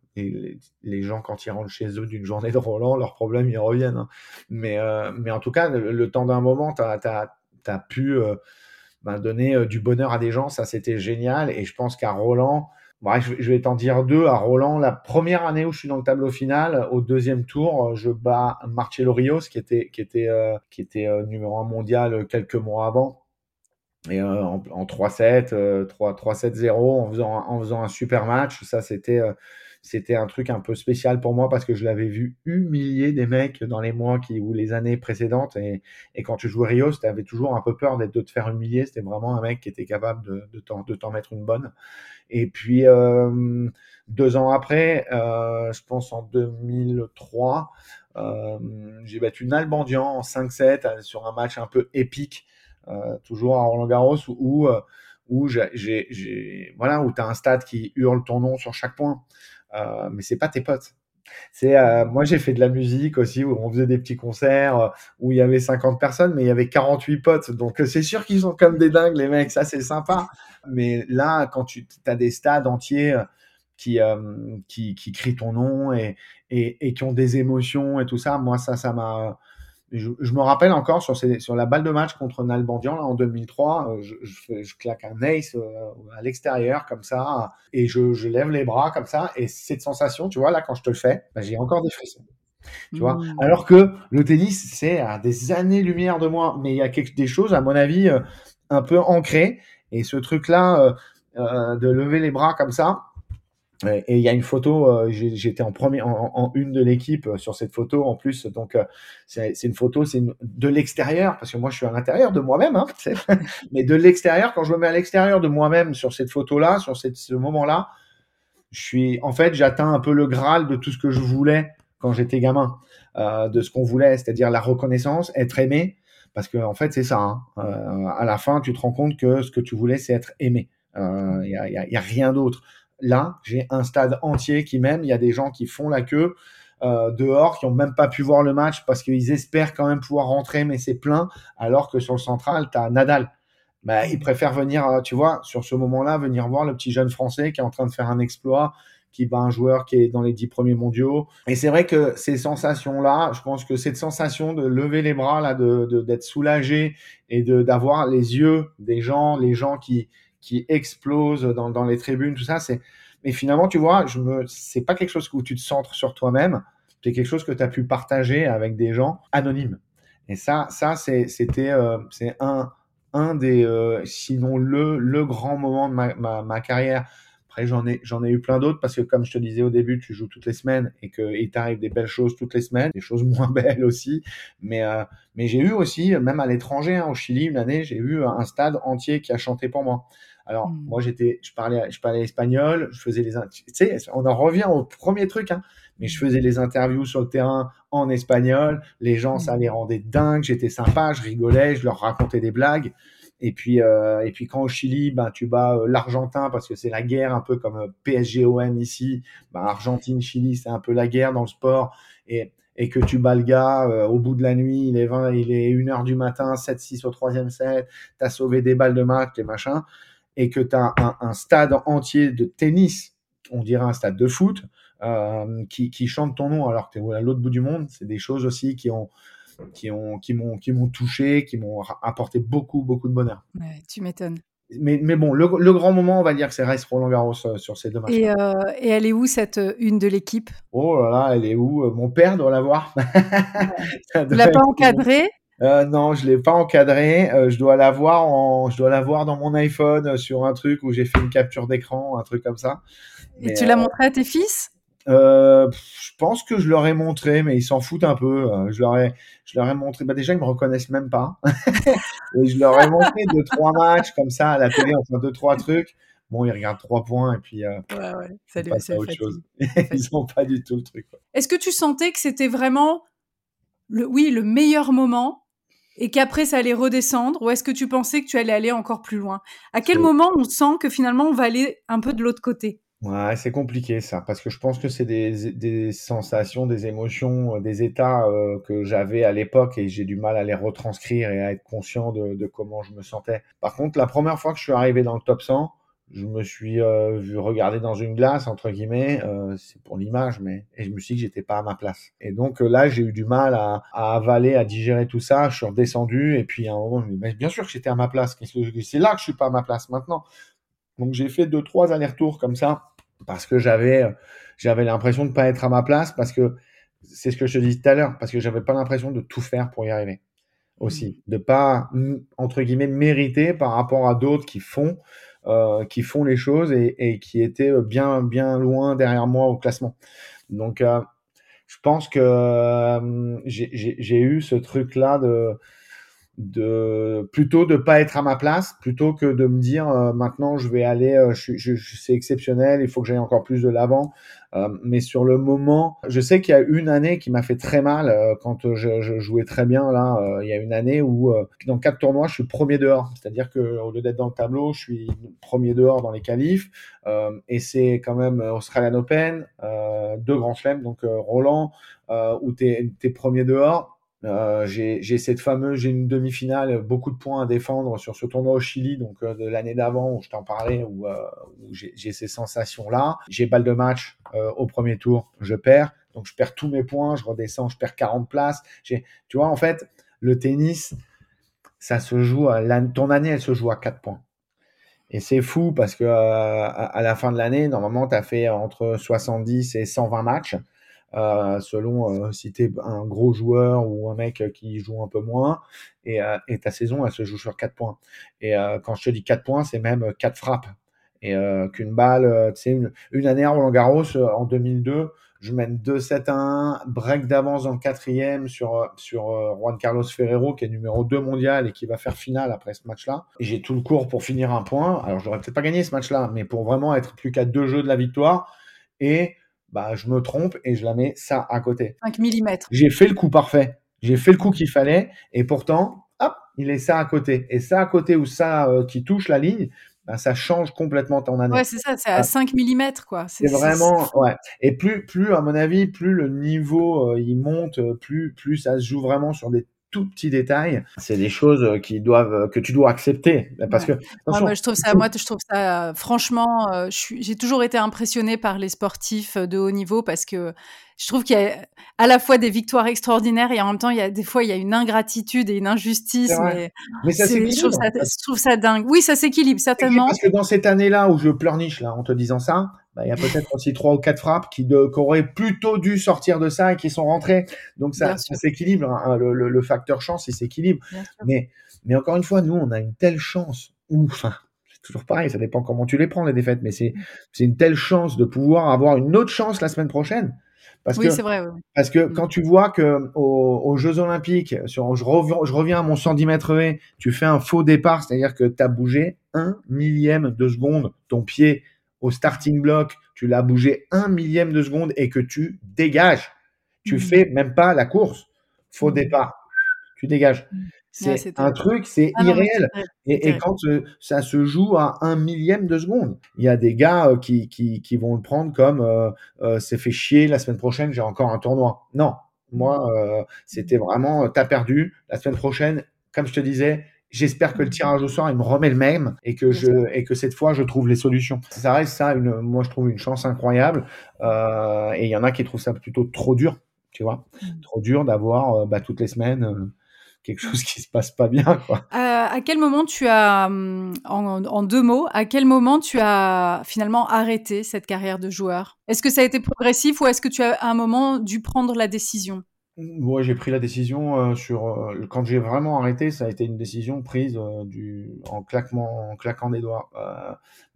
[0.82, 3.96] les, gens, quand ils rentrent chez eux d'une journée de Roland, leurs problèmes, ils reviennent.
[3.96, 4.08] Hein.
[4.50, 8.36] Mais, euh, mais en tout cas, le, temps d'un moment, tu as, pu euh,
[9.02, 10.48] ben, donner euh, du bonheur à des gens.
[10.48, 11.50] Ça, c'était génial.
[11.50, 12.68] Et je pense qu'à Roland,
[13.02, 14.26] bref, je vais t'en dire deux.
[14.26, 17.94] À Roland, la première année où je suis dans le tableau final, au deuxième tour,
[17.96, 20.28] je bats Marcello Rios, qui était, qui était,
[20.70, 23.24] qui était numéro un mondial quelques mois avant.
[24.10, 28.62] Et en, 3-7, 3-7-0, en faisant, en faisant un super match.
[28.62, 29.20] Ça, c'était
[29.88, 33.26] c'était un truc un peu spécial pour moi parce que je l'avais vu humilier des
[33.26, 35.56] mecs dans les mois qui, ou les années précédentes.
[35.56, 35.82] Et,
[36.14, 38.48] et quand tu jouais Rio, tu avais toujours un peu peur d'être de te faire
[38.48, 38.86] humilier.
[38.86, 41.72] C'était vraiment un mec qui était capable de, de t'en mettre une bonne.
[42.30, 43.68] Et puis, euh,
[44.08, 47.70] deux ans après, euh, je pense en 2003,
[48.16, 48.58] euh,
[49.04, 52.46] j'ai battu Nalbandian en 5-7 sur un match un peu épique,
[53.22, 54.66] toujours à Roland Garros, où,
[55.28, 59.22] où j'ai, voilà, où tu as un stade qui hurle ton nom sur chaque point.
[59.74, 60.94] Euh, mais c'est pas tes potes.
[61.52, 64.78] C'est euh, moi j'ai fait de la musique aussi où on faisait des petits concerts
[64.78, 64.88] euh,
[65.18, 67.50] où il y avait 50 personnes mais il y avait 48 potes.
[67.50, 69.50] Donc c'est sûr qu'ils sont comme des dingues les mecs.
[69.50, 70.28] Ça c'est sympa.
[70.70, 73.16] Mais là quand tu as des stades entiers
[73.76, 74.00] qui,
[74.68, 76.16] qui, qui crient ton nom et,
[76.50, 79.38] et, et, qui ont des émotions et tout ça moi ça ça m'a
[79.92, 83.88] je, me rappelle encore sur, sur la balle de match contre Nalbandian là, en 2003,
[83.88, 84.14] euh, je,
[84.62, 89.06] je, claque un ace euh, à l'extérieur comme ça et je, lève les bras comme
[89.06, 91.82] ça et cette sensation, tu vois, là quand je te le fais, bah, j'ai encore
[91.82, 92.24] des frissons.
[92.92, 93.14] Tu vois?
[93.14, 93.36] Mmh.
[93.40, 97.14] Alors que le tennis, c'est à des années-lumière de moi, mais il y a quelque,
[97.14, 98.20] des choses, à mon avis, euh,
[98.68, 99.60] un peu ancrées.
[99.90, 100.96] Et ce truc-là,
[101.34, 103.04] de lever les bras comme ça,
[103.86, 107.54] et il y a une photo, euh, j'étais en en, une de l'équipe euh, sur
[107.54, 108.46] cette photo en plus.
[108.46, 108.84] Donc euh,
[109.26, 112.74] c'est une photo, c'est de l'extérieur parce que moi je suis à l'intérieur de moi-même,
[112.74, 112.86] hein,
[113.72, 116.96] mais de l'extérieur quand je me mets à l'extérieur de moi-même sur cette photo-là, sur
[116.96, 117.88] ce moment-là,
[118.72, 121.70] je suis, en fait, j'atteins un peu le graal de tout ce que je voulais
[122.00, 122.76] quand j'étais gamin,
[123.16, 125.96] de ce qu'on voulait, c'est-à-dire la reconnaissance, être aimé,
[126.34, 127.18] parce que en fait c'est ça.
[127.18, 127.42] Hein.
[127.56, 130.68] À la fin, tu te rends compte que ce que tu voulais, c'est être aimé.
[130.94, 132.62] Il y a, y, a, y a rien d'autre.
[133.00, 135.04] Là, j'ai un stade entier qui m'aime.
[135.04, 136.34] Il y a des gens qui font la queue
[136.82, 140.00] euh, dehors, qui ont même pas pu voir le match parce qu'ils espèrent quand même
[140.00, 141.28] pouvoir rentrer, mais c'est plein.
[141.56, 143.32] Alors que sur le central, tu as Nadal.
[143.84, 147.10] Bah, ils préfèrent venir, euh, tu vois, sur ce moment-là, venir voir le petit jeune
[147.10, 148.74] français qui est en train de faire un exploit,
[149.12, 151.26] qui bat un joueur qui est dans les dix premiers mondiaux.
[151.46, 155.54] Et c'est vrai que ces sensations-là, je pense que cette sensation de lever les bras,
[155.54, 156.94] d'être soulagé
[157.28, 160.08] et d'avoir les yeux des gens, les gens qui
[160.40, 162.80] qui explosent dans, dans les tribunes, tout ça, c'est.
[163.24, 166.14] Mais finalement, tu vois, je me, c'est pas quelque chose où tu te centres sur
[166.14, 166.62] toi-même.
[167.02, 169.78] C'est quelque chose que tu as pu partager avec des gens anonymes.
[170.28, 172.70] Et ça, ça c'était euh, c'est un,
[173.12, 177.08] un des, euh, sinon le, le grand moment de ma, ma, ma carrière.
[177.58, 179.70] Après, j'en ai, j'en ai eu plein d'autres parce que, comme je te disais au
[179.70, 182.92] début, tu joues toutes les semaines et qu'il t'arrive des belles choses toutes les semaines,
[182.94, 184.22] des choses moins belles aussi.
[184.62, 185.02] Mais, euh,
[185.34, 188.44] mais j'ai eu aussi, même à l'étranger, hein, au Chili, une année, j'ai eu un
[188.44, 190.04] stade entier qui a chanté pour moi.
[190.46, 190.84] Alors, mmh.
[190.86, 194.66] moi, j'étais, je parlais, je parlais espagnol, je faisais les, tu sais, on en revient
[194.70, 195.62] au premier truc, hein
[195.98, 198.82] mais je faisais les interviews sur le terrain en espagnol.
[199.00, 200.44] Les gens, ça les rendait dingues.
[200.44, 202.92] J'étais sympa, je rigolais, je leur racontais des blagues.
[203.40, 206.74] Et puis, euh, et puis quand au Chili, ben, tu bats euh, l'Argentin parce que
[206.74, 209.22] c'est la guerre, un peu comme euh, PSG-OM ici.
[209.52, 211.96] Ben, Argentine-Chili, c'est un peu la guerre dans le sport.
[212.26, 215.32] Et, et que tu bats le gars au bout de la nuit, il est 20,
[215.32, 219.02] il est 1h du matin, 7-6 au troisième set, tu as sauvé des balles de
[219.02, 219.84] match, et machin,
[220.36, 223.16] et que tu as un, stade entier de tennis,
[223.50, 224.62] on dirait un stade de foot,
[225.68, 227.88] qui, qui chantent ton nom alors que tu es à l'autre bout du monde.
[227.88, 229.10] C'est des choses aussi qui ont
[229.74, 233.44] qui ont qui m'ont qui m'ont touché, qui m'ont apporté beaucoup beaucoup de bonheur.
[233.58, 234.38] Ouais, tu m'étonnes.
[234.78, 237.32] Mais, mais bon, le, le, grand moment, on va dire que c'est Race Roland Garros
[237.46, 238.12] euh, sur ces deux matchs.
[238.12, 240.50] Et, euh, et, elle est où cette une de l'équipe?
[240.72, 241.90] Oh là là, elle est où?
[241.90, 242.92] Mon père doit la voir.
[244.14, 245.30] tu l'as pas encadrée?
[245.60, 247.30] Euh, non, je l'ai pas encadré.
[247.30, 250.92] Euh, je dois l'avoir en, je dois l'avoir dans mon iPhone sur un truc où
[250.92, 252.82] j'ai fait une capture d'écran, un truc comme ça.
[253.40, 254.70] Et tu l'as montré à tes fils?
[255.08, 258.52] Euh, je pense que je leur ai montré, mais ils s'en foutent un peu.
[258.52, 260.04] Euh, je leur ai, je leur ai montré.
[260.04, 261.38] Bah déjà, ils me reconnaissent même pas.
[262.36, 265.32] et je leur ai montré deux trois matchs comme ça à la télé, enfin deux
[265.32, 265.96] trois trucs.
[266.30, 268.36] Bon, ils regardent trois points et puis euh, ouais, ouais.
[268.46, 269.40] Ça à autre chose.
[269.58, 271.06] ils n'ont pas du tout le truc.
[271.32, 273.02] Est-ce que tu sentais que c'était vraiment
[273.88, 275.46] le, oui, le meilleur moment
[275.96, 277.40] et qu'après ça allait redescendre?
[277.40, 279.40] Ou est-ce que tu pensais que tu allais aller encore plus loin?
[279.72, 282.82] À quel moment on sent que finalement on va aller un peu de l'autre côté?
[283.02, 287.54] Ouais, c'est compliqué ça, parce que je pense que c'est des, des sensations, des émotions,
[287.54, 291.30] euh, des états euh, que j'avais à l'époque et j'ai du mal à les retranscrire
[291.30, 293.44] et à être conscient de, de, comment je me sentais.
[293.60, 295.70] Par contre, la première fois que je suis arrivé dans le top 100,
[296.10, 300.40] je me suis euh, vu regarder dans une glace, entre guillemets, euh, c'est pour l'image,
[300.40, 302.12] mais et je me suis dit que j'étais pas à ma place.
[302.20, 305.50] Et donc euh, là, j'ai eu du mal à, à, avaler, à digérer tout ça.
[305.50, 307.70] Je suis redescendu et puis à un moment, je me dis, mais bien sûr que
[307.70, 308.36] j'étais à ma place.
[308.82, 310.24] C'est là que je suis pas à ma place maintenant.
[310.98, 312.84] Donc j'ai fait deux trois allers-retours comme ça
[313.26, 314.04] parce que j'avais
[314.56, 316.56] j'avais l'impression de pas être à ma place parce que
[317.02, 319.20] c'est ce que je te disais tout à l'heure parce que j'avais pas l'impression de
[319.20, 320.20] tout faire pour y arriver
[320.80, 321.90] aussi de pas
[322.36, 324.98] entre guillemets mériter par rapport à d'autres qui font
[325.46, 329.56] euh, qui font les choses et, et, qui étaient bien bien loin derrière moi au
[329.56, 329.96] classement.
[330.50, 331.00] Donc euh,
[331.66, 335.58] je pense que euh, j'ai eu ce truc là de
[336.38, 340.56] de plutôt de pas être à ma place plutôt que de me dire euh, maintenant
[340.56, 343.68] je vais aller euh, je, je, c'est exceptionnel il faut que j'aille encore plus de
[343.68, 344.12] l'avant.
[344.54, 347.56] Euh, mais sur le moment je sais qu'il y a une année qui m'a fait
[347.56, 351.02] très mal euh, quand je, je, jouais très bien là il y a une année
[351.02, 351.34] où
[351.66, 353.12] dans quatre tournois je suis premier dehors.
[353.20, 355.10] C'est-à-dire que au lieu d'être dans le tableau je suis
[355.40, 356.70] premier dehors dans les qualifs.
[357.48, 359.46] Et c'est quand même Australian Open
[360.18, 361.72] deux grands chelems donc Roland
[362.40, 367.42] où tu es premier dehors euh, j'ai cette fameuse, j'ai une demi-finale, beaucoup de points
[367.42, 370.42] à défendre sur ce tournoi au Chili, donc euh, de l'année d'avant où je t'en
[370.42, 371.14] parlais, où, euh,
[371.70, 373.18] j'ai ces sensations-là.
[373.28, 374.18] J'ai balle de match
[374.56, 377.94] au premier tour, je perds, donc je perds tous mes points, je redescends, je perds
[377.94, 378.62] 40 places.
[378.82, 379.04] Tu
[379.34, 379.88] vois, en fait,
[380.20, 380.94] le tennis,
[381.78, 384.20] ça se joue, à ton année, elle se joue à 4 points.
[385.10, 388.96] Et c'est fou parce que à la fin de l'année, normalement, tu as fait entre
[388.98, 390.56] 70 et 120 matchs.
[391.14, 395.08] Euh, selon euh, si tu es un gros joueur ou un mec qui joue un
[395.08, 395.60] peu moins.
[396.04, 397.98] Et, euh, ta saison, elle se joue sur 4 points.
[398.40, 400.66] Et quand je te dis 4 points, c'est même 4 frappes.
[401.20, 401.34] Et
[401.72, 406.30] qu'une balle, tu sais, une, une, année à Roland Garros, en 2002, je mène 2-7
[406.30, 411.04] à 1, break d'avance dans le quatrième sur, sur Juan Carlos Ferrero, qui est numéro
[411.04, 413.24] 2 mondial et qui va faire finale après ce match-là.
[413.40, 415.02] J'ai tout le cours pour finir un point.
[415.04, 417.82] Alors, j'aurais peut-être pas gagné ce match-là, mais pour vraiment être plus qu'à deux jeux
[417.82, 418.52] de la victoire.
[419.00, 419.34] Et
[419.72, 421.96] bah, je me trompe et je la mets ça à côté.
[422.04, 422.56] 5 mm.
[422.70, 423.78] J'ai fait le coup parfait.
[424.02, 427.46] J'ai fait le coup qu'il fallait et pourtant, hop, il est ça à côté.
[427.50, 429.68] Et ça à côté ou ça euh, qui touche la ligne,
[430.06, 431.54] bah, ça change complètement ton année.
[431.54, 433.26] Ouais, c'est ça, c'est à 5 mm, quoi.
[433.28, 434.36] C'est vraiment, ouais.
[434.60, 438.78] Et plus, plus, à mon avis, plus le niveau euh, il monte, plus, plus ça
[438.78, 442.72] se joue vraiment sur des tout petits détails, c'est des choses qui doivent, que tu
[442.72, 443.52] dois accepter.
[443.70, 443.92] Parce que,
[444.26, 448.68] moi, je trouve ça, moi, je trouve ça, franchement, j'ai toujours été impressionnée par les
[448.68, 450.52] sportifs de haut niveau parce que
[450.98, 451.52] je trouve qu'il y a
[451.96, 454.42] à la fois des victoires extraordinaires et en même temps, il y a des fois,
[454.42, 456.32] il y a une ingratitude et une injustice.
[456.42, 456.72] Mais,
[457.04, 458.84] mais ça je, trouve ça, je trouve ça dingue.
[458.88, 460.06] Oui, ça s'équilibre, certainement.
[460.06, 463.10] Parce que dans cette année-là où je pleurniche, là, en te disant ça, bah, il
[463.10, 466.40] y a peut-être aussi trois ou quatre frappes qui, de, qui, auraient plutôt dû sortir
[466.40, 467.46] de ça et qui sont rentrées.
[467.76, 468.90] Donc ça, ça s'équilibre.
[468.90, 470.84] Hein, le, le, facteur chance, il s'équilibre.
[471.24, 471.48] Mais,
[471.84, 473.72] mais encore une fois, nous, on a une telle chance.
[473.88, 474.34] Enfin,
[474.72, 476.58] c'est toujours pareil, ça dépend comment tu les prends, les défaites.
[476.60, 476.92] Mais c'est,
[477.38, 480.36] une telle chance de pouvoir avoir une autre chance la semaine prochaine.
[480.82, 481.46] Parce oui, c'est vrai.
[481.76, 482.12] Parce que mm.
[482.14, 486.26] quand tu vois que aux, Jeux Olympiques, sur, je, reviens, je reviens à mon 110
[486.26, 490.48] mètres haies, tu fais un faux départ, c'est-à-dire que tu as bougé un millième de
[490.48, 491.62] seconde ton pied
[492.00, 496.30] au starting block, tu l'as bougé un millième de seconde et que tu dégages.
[496.84, 497.00] Tu mmh.
[497.00, 498.26] fais même pas la course.
[498.70, 498.94] Faux mmh.
[498.94, 499.48] départ.
[499.96, 500.46] Tu dégages.
[500.52, 500.58] Mmh.
[500.90, 502.70] C'est un truc, c'est ah irréel.
[503.06, 506.74] Et, quand euh, ça se joue à un millième de seconde, il y a des
[506.74, 510.56] gars euh, qui, qui, qui, vont le prendre comme euh, c'est fait chier, la semaine
[510.56, 511.86] prochaine, j'ai encore un tournoi.
[511.94, 512.14] Non,
[512.50, 512.90] moi,
[513.46, 518.02] c'était vraiment, t'as perdu, la semaine prochaine, comme je te disais, J'espère que le tirage
[518.02, 520.62] au sort, il me remet le même et que je et que cette fois, je
[520.62, 521.40] trouve les solutions.
[521.50, 523.86] Ça reste ça, une, moi, je trouve une chance incroyable.
[524.20, 526.58] Euh, et il y en a qui trouvent ça plutôt trop dur,
[526.90, 527.60] tu vois, mmh.
[527.62, 529.72] trop dur d'avoir euh, bah, toutes les semaines euh,
[530.22, 531.58] quelque chose qui se passe pas bien.
[531.66, 531.86] Quoi.
[531.90, 536.60] à quel moment tu as, hum, en, en, deux mots, à quel moment tu as
[536.66, 538.78] finalement arrêté cette carrière de joueur?
[538.86, 541.40] Est-ce que ça a été progressif ou est-ce que tu as à un moment dû
[541.40, 542.42] prendre la décision?
[542.78, 546.44] Ouais, j'ai pris la décision euh, sur euh, quand j'ai vraiment arrêté, ça a été
[546.44, 549.90] une décision prise euh, du en claquement en claquant des doigts.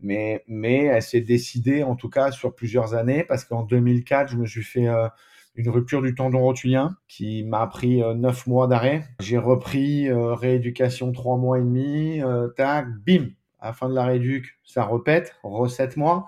[0.01, 4.37] mais mais elle s'est décidée en tout cas sur plusieurs années parce qu'en 2004, je
[4.37, 4.89] me suis fait
[5.55, 9.05] une rupture du tendon rotulien qui m'a pris neuf mois d'arrêt.
[9.21, 12.21] J'ai repris rééducation trois mois et demi,
[12.57, 13.29] tac, bim,
[13.61, 16.27] à la fin de la rééduc, ça repète, re sept mois.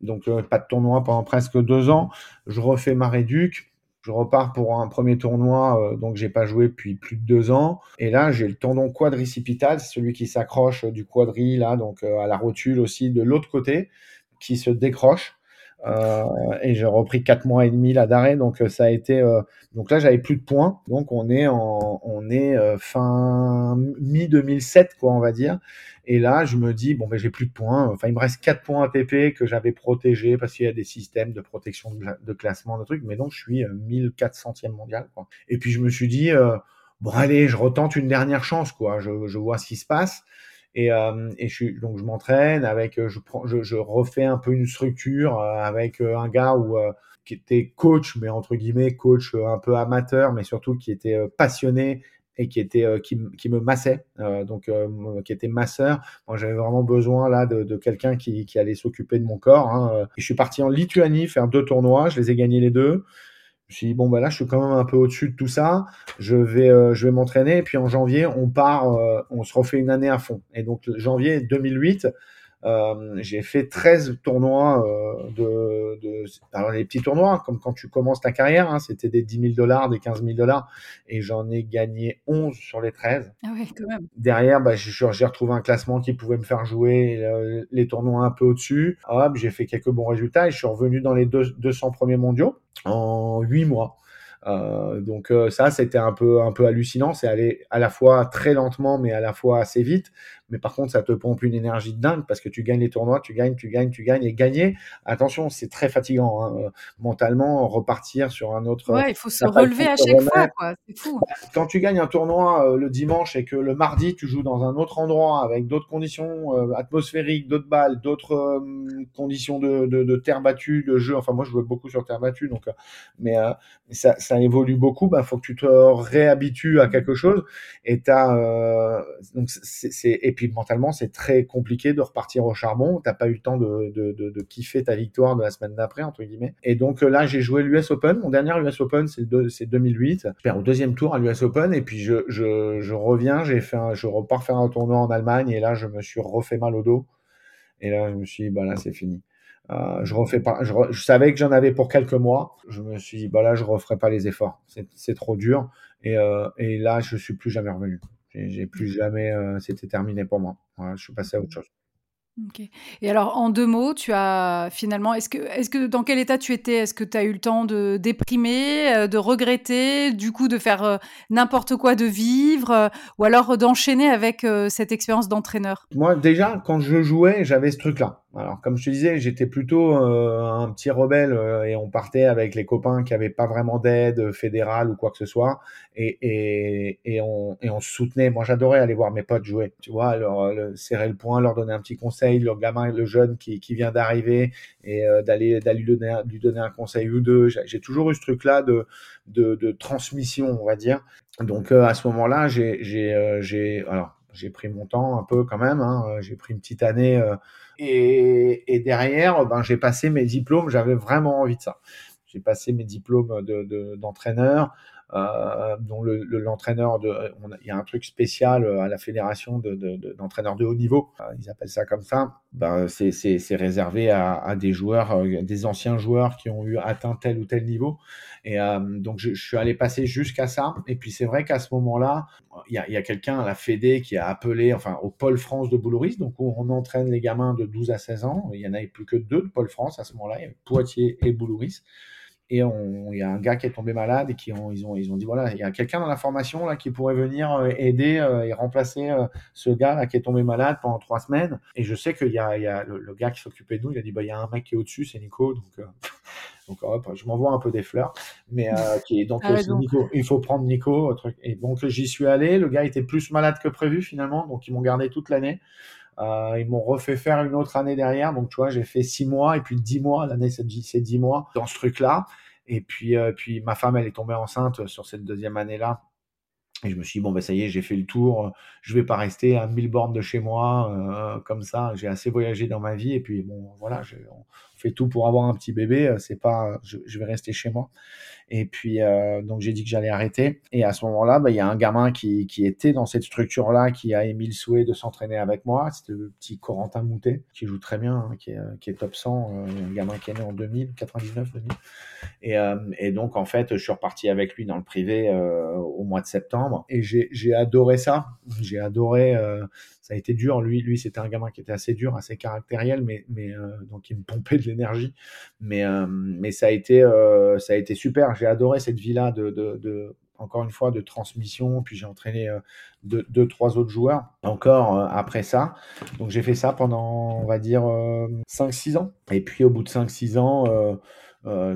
[0.00, 2.10] Donc pas de tournoi pendant presque deux ans.
[2.48, 3.71] Je refais ma rééduc
[4.02, 7.50] je repars pour un premier tournoi, euh, donc j'ai pas joué depuis plus de deux
[7.50, 7.80] ans.
[7.98, 12.26] Et là, j'ai le tendon quadricipital, celui qui s'accroche du quadri là, donc euh, à
[12.26, 13.90] la rotule aussi de l'autre côté,
[14.40, 15.36] qui se décroche.
[15.84, 16.24] Euh,
[16.62, 19.20] et j'ai repris quatre mois et demi là d'arrêt, donc euh, ça a été.
[19.20, 19.42] Euh,
[19.74, 24.96] donc là, j'avais plus de points, donc on est en, on est fin mi 2007
[25.00, 25.58] quoi, on va dire.
[26.04, 27.88] Et là, je me dis bon ben j'ai plus de points.
[27.88, 30.84] Enfin, il me reste quatre points ATP que j'avais protégés parce qu'il y a des
[30.84, 35.26] systèmes de protection de, classement de trucs, mais donc je suis 1400e mondial quoi.
[35.48, 36.30] Et puis je me suis dit
[37.00, 39.00] bon allez, je retente une dernière chance quoi.
[39.00, 40.22] Je, je vois ce qui se passe.
[40.74, 44.38] Et, euh, et je donc je m'entraîne avec, euh, je prends, je, je, refais un
[44.38, 46.78] peu une structure euh, avec un gars où
[47.24, 52.02] qui était coach, mais entre guillemets coach un peu amateur, mais surtout qui était passionné
[52.38, 54.06] et qui était qui, qui, me massait,
[54.46, 54.70] donc
[55.24, 56.00] qui était masseur.
[56.26, 59.68] Moi, j'avais vraiment besoin là de, de quelqu'un qui, qui, allait s'occuper de mon corps.
[59.68, 60.08] Hein.
[60.16, 63.04] Et je suis parti en Lituanie faire deux tournois, je les ai gagnés les deux.
[63.72, 65.34] Je me suis dit, bon, bah là, je suis quand même un peu au-dessus de
[65.34, 65.86] tout ça.
[66.18, 67.56] Je vais, euh, je vais m'entraîner.
[67.56, 70.42] Et puis en janvier, on part, euh, on se refait une année à fond.
[70.52, 72.06] Et donc, janvier 2008,
[72.64, 77.88] euh, j'ai fait 13 tournois euh, de, de, alors les petits tournois comme quand tu
[77.88, 80.70] commences ta carrière, hein, c'était des 10 000 dollars, des 15 000 dollars,
[81.08, 83.32] et j'en ai gagné 11 sur les 13.
[83.42, 84.06] Ah ouais, quand même.
[84.16, 87.26] Derrière, bah, j'ai retrouvé un classement qui pouvait me faire jouer
[87.72, 88.98] les tournois un peu au-dessus.
[89.08, 92.18] Hop, j'ai fait quelques bons résultats et je suis revenu dans les deux, 200 premiers
[92.18, 93.96] mondiaux en 8 mois.
[94.46, 97.14] Euh, donc euh, ça, c'était un peu un peu hallucinant.
[97.14, 100.12] C'est aller à la fois très lentement, mais à la fois assez vite.
[100.52, 102.90] Mais par contre, ça te pompe une énergie de dingue parce que tu gagnes les
[102.90, 104.76] tournois, tu gagnes, tu gagnes, tu gagnes et gagner.
[105.04, 106.70] Attention, c'est très fatigant hein.
[107.00, 107.66] mentalement.
[107.66, 108.92] Repartir sur un autre.
[108.92, 110.48] Ouais, il faut se relever à chaque fois.
[110.48, 110.74] Quoi.
[110.86, 111.20] C'est fou.
[111.54, 114.62] Quand tu gagnes un tournoi euh, le dimanche et que le mardi tu joues dans
[114.62, 118.62] un autre endroit avec d'autres conditions atmosphériques, d'autres balles, d'autres
[119.14, 121.16] conditions de, de, de, terre battue, de jeu.
[121.16, 122.68] Enfin, moi, je jouais beaucoup sur terre battue, donc
[123.18, 123.36] mais
[123.90, 127.44] ça, ça évolue beaucoup, bah faut que tu te réhabitues à quelque chose.
[127.84, 129.02] Et t'as euh,
[129.34, 133.00] donc c'est et puis mentalement c'est très compliqué de repartir au charbon.
[133.02, 136.54] T'as pas eu le temps de, kiffer ta victoire de la semaine d'après entre guillemets.
[136.62, 138.18] Et donc là j'ai joué l'US Open.
[138.18, 140.28] Mon dernier US Open c'est c'est 2008.
[140.36, 143.44] Je perds au deuxième tour à l'US Open et puis je je, reviens.
[143.44, 146.20] J'ai fait un, je repars faire un tournoi en Allemagne et là je me suis
[146.20, 147.06] refait mal au dos.
[147.80, 149.22] Et là je me suis dit bah là c'est fini.
[149.70, 150.58] Euh, je refais pas.
[150.62, 152.56] Je, je savais que j'en avais pour quelques mois.
[152.68, 154.60] Je me suis dit, bah là, je referai pas les efforts.
[154.94, 155.70] C'est trop dur.
[156.02, 158.00] Et, euh, et, là, je suis plus jamais revenu.
[158.34, 159.30] J'ai plus jamais.
[159.30, 160.56] Euh, C'était terminé pour moi.
[160.76, 161.66] Voilà, je suis passé à autre chose.
[162.48, 162.62] OK.
[163.02, 166.38] Et alors, en deux mots, tu as finalement, est-ce que, est-ce que dans quel état
[166.38, 166.76] tu étais?
[166.76, 170.56] Est-ce que tu as eu le temps de déprimer, euh, de regretter, du coup de
[170.56, 170.96] faire euh,
[171.28, 175.86] n'importe quoi, de vivre, euh, ou alors d'enchaîner avec cette expérience d'entraîneur?
[175.94, 178.21] Moi, déjà, quand je jouais, j'avais ce truc-là.
[178.34, 182.64] Alors, comme je te disais, j'étais plutôt un petit rebelle et on partait avec les
[182.64, 185.60] copains qui n'avaient pas vraiment d'aide fédérale ou quoi que ce soit,
[185.96, 188.30] et, et, et, on, et on se soutenait.
[188.30, 191.72] Moi, j'adorais aller voir mes potes jouer, tu vois, leur, serrer le poing, leur donner
[191.72, 194.52] un petit conseil le gamin, le jeune qui, vient d'arriver
[194.84, 197.48] et euh, d'aller lui donner, lui donner un conseil ou deux.
[197.48, 198.86] J'ai toujours eu ce truc-là de,
[199.26, 201.04] de, transmission, on va dire.
[201.40, 205.44] Donc euh, à ce moment-là, j'ai euh, j'ai alors j'ai pris mon temps un peu
[205.44, 205.80] quand même.
[205.80, 206.20] Hein.
[206.20, 207.20] j'ai pris une petite année
[207.82, 210.68] et, derrière, ben j'ai passé mes diplômes.
[210.68, 211.78] J'avais vraiment envie de ça.
[212.26, 213.42] J'ai passé mes diplômes
[213.98, 214.74] d'entraîneur.
[215.14, 217.12] Euh, dont l'entraîneur de,
[217.60, 219.58] il y a un truc spécial euh, à la fédération
[220.16, 222.40] d'entraîneurs de, haut niveau, euh, ils appellent ça comme ça.
[222.54, 227.44] Ben, c'est réservé à, des joueurs, des anciens joueurs qui ont eu atteint tel ou
[227.44, 227.98] tel niveau.
[228.44, 228.58] Et
[229.00, 230.74] donc je, suis allé passer jusqu'à ça.
[230.86, 232.26] Et puis c'est vrai qu'à ce moment-là,
[232.68, 235.70] il y a, a quelqu'un à la Fédé qui a appelé, enfin au Pôle France
[235.70, 238.50] de Boulouris, donc où on entraîne les gamins de 12 à 16 ans.
[238.52, 241.32] Il y en avait plus que deux de Pôle France à ce moment-là, Poitiers et
[241.32, 241.82] Boulouris.
[242.50, 244.94] Et il y a un gars qui est tombé malade et qui ont, ils, ont,
[244.94, 247.50] ils ont dit voilà, il y a quelqu'un dans la formation là, qui pourrait venir
[247.52, 251.18] euh, aider euh, et remplacer euh, ce gars là, qui est tombé malade pendant trois
[251.18, 251.60] semaines.
[251.76, 253.92] Et je sais qu'il y a, il y a le, gars qui s'occupait de nous,
[253.92, 255.54] il a dit bah, il y a un mec qui est au-dessus, c'est Nico.
[255.54, 255.86] Donc,
[256.68, 258.12] donc je m'envoie un peu des fleurs.
[258.50, 258.70] Mais
[259.06, 261.14] qui, donc, ah Nico, il faut prendre Nico.
[261.14, 261.36] Truc.
[261.42, 262.58] Et donc j'y suis allé.
[262.58, 264.46] Le gars était plus malade que prévu finalement.
[264.46, 265.60] Donc ils m'ont gardé toute l'année.
[266.18, 268.32] Euh, ils m'ont refait faire une autre année derrière.
[268.32, 270.26] Donc, tu vois, j'ai fait six mois et puis dix mois.
[270.26, 272.26] L'année, c'est dix mois dans ce truc-là.
[272.66, 276.02] Et puis, euh, puis, ma femme, elle est tombée enceinte sur cette deuxième année-là.
[276.84, 278.52] Et je me suis dit, bon, ben ça y est, j'ai fait le tour.
[278.82, 281.92] Je vais pas rester à 1000 bornes de chez moi euh, comme ça.
[281.94, 283.12] J'ai assez voyagé dans ma vie.
[283.12, 284.44] Et puis, bon, voilà, on
[284.90, 286.14] tout pour avoir un petit bébé.
[286.18, 287.90] C'est pas, je, je, vais rester chez moi.
[288.54, 290.60] Et puis, euh, donc, j'ai dit que j'allais arrêter.
[290.72, 293.22] Et à ce moment-là, bah, il y a un gamin qui, qui était dans cette
[293.22, 295.90] structure-là, qui a émis le souhait de s'entraîner avec moi.
[295.90, 299.16] C'était le petit Corentin Moutet, qui joue très bien, hein, qui, est, qui, est, top
[299.16, 301.72] 100, euh, un gamin qui est né en 2000, 99, 2000.
[302.42, 305.74] Et, euh, et donc, en fait, je suis reparti avec lui dans le privé euh,
[305.76, 306.84] au mois de septembre.
[306.88, 308.26] Et j'ai adoré ça.
[308.60, 309.64] J'ai adoré euh,
[310.02, 310.60] ça a été dur.
[310.60, 314.18] Lui, lui, c'était un gamin qui était assez dur, assez caractériel, mais, euh, donc il
[314.18, 315.14] me pompait de l'énergie.
[315.60, 318.34] Mais, euh, mais ça a été, euh, ça a été super.
[318.34, 319.32] J'ai adoré cette vie-là
[320.38, 321.84] encore une fois, de transmission.
[321.84, 322.50] Puis j'ai entraîné
[323.04, 325.76] deux, deux, trois autres joueurs encore après ça.
[326.18, 327.82] Donc j'ai fait ça pendant, on va dire,
[328.48, 329.12] 5-6 ans.
[329.30, 330.98] Et puis au bout de 5-6 ans,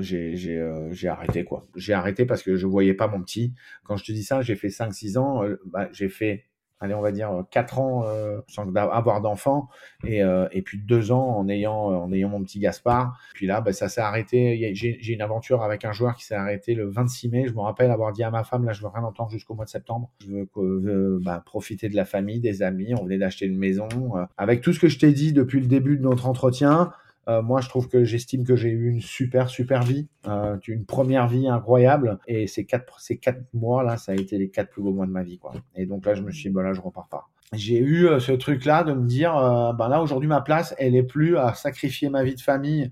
[0.01, 1.65] j'ai arrêté quoi.
[1.77, 3.53] J'ai arrêté parce que je voyais pas mon petit.
[3.85, 5.43] Quand je te dis ça, j'ai fait 5-6 ans.
[5.65, 6.43] bah, j'ai fait
[6.79, 9.69] allez, on va dire 4 ans euh, sans avoir d'enfant
[10.05, 13.17] et, euh, et puis 2 ans en ayant, en ayant mon petit Gaspard.
[13.33, 14.73] Puis là, bah, ça s'est arrêté.
[14.75, 17.47] J'ai une aventure avec un joueur qui s'est arrêté le 26 mai.
[17.47, 19.65] Je me rappelle avoir dit à ma femme, là, je veux rien entendre jusqu'au mois
[19.65, 20.09] de septembre.
[20.19, 22.93] Je veux, veux bah, profiter de la famille, des amis.
[22.95, 23.87] On venait d'acheter une maison.
[24.15, 26.91] Euh, avec tout ce que je t'ai dit depuis le début de notre entretien,
[27.27, 30.85] euh, moi, je trouve que j'estime que j'ai eu une super, super vie, euh, une
[30.85, 32.19] première vie incroyable.
[32.27, 35.05] Et ces quatre, ces quatre mois là, ça a été les quatre plus beaux mois
[35.05, 35.53] de ma vie, quoi.
[35.75, 37.29] Et donc là, je me suis dit, bah là, je repars pas.
[37.53, 41.03] J'ai eu euh, ce truc-là de me dire, bah là, aujourd'hui, ma place, elle est
[41.03, 42.91] plus à sacrifier ma vie de famille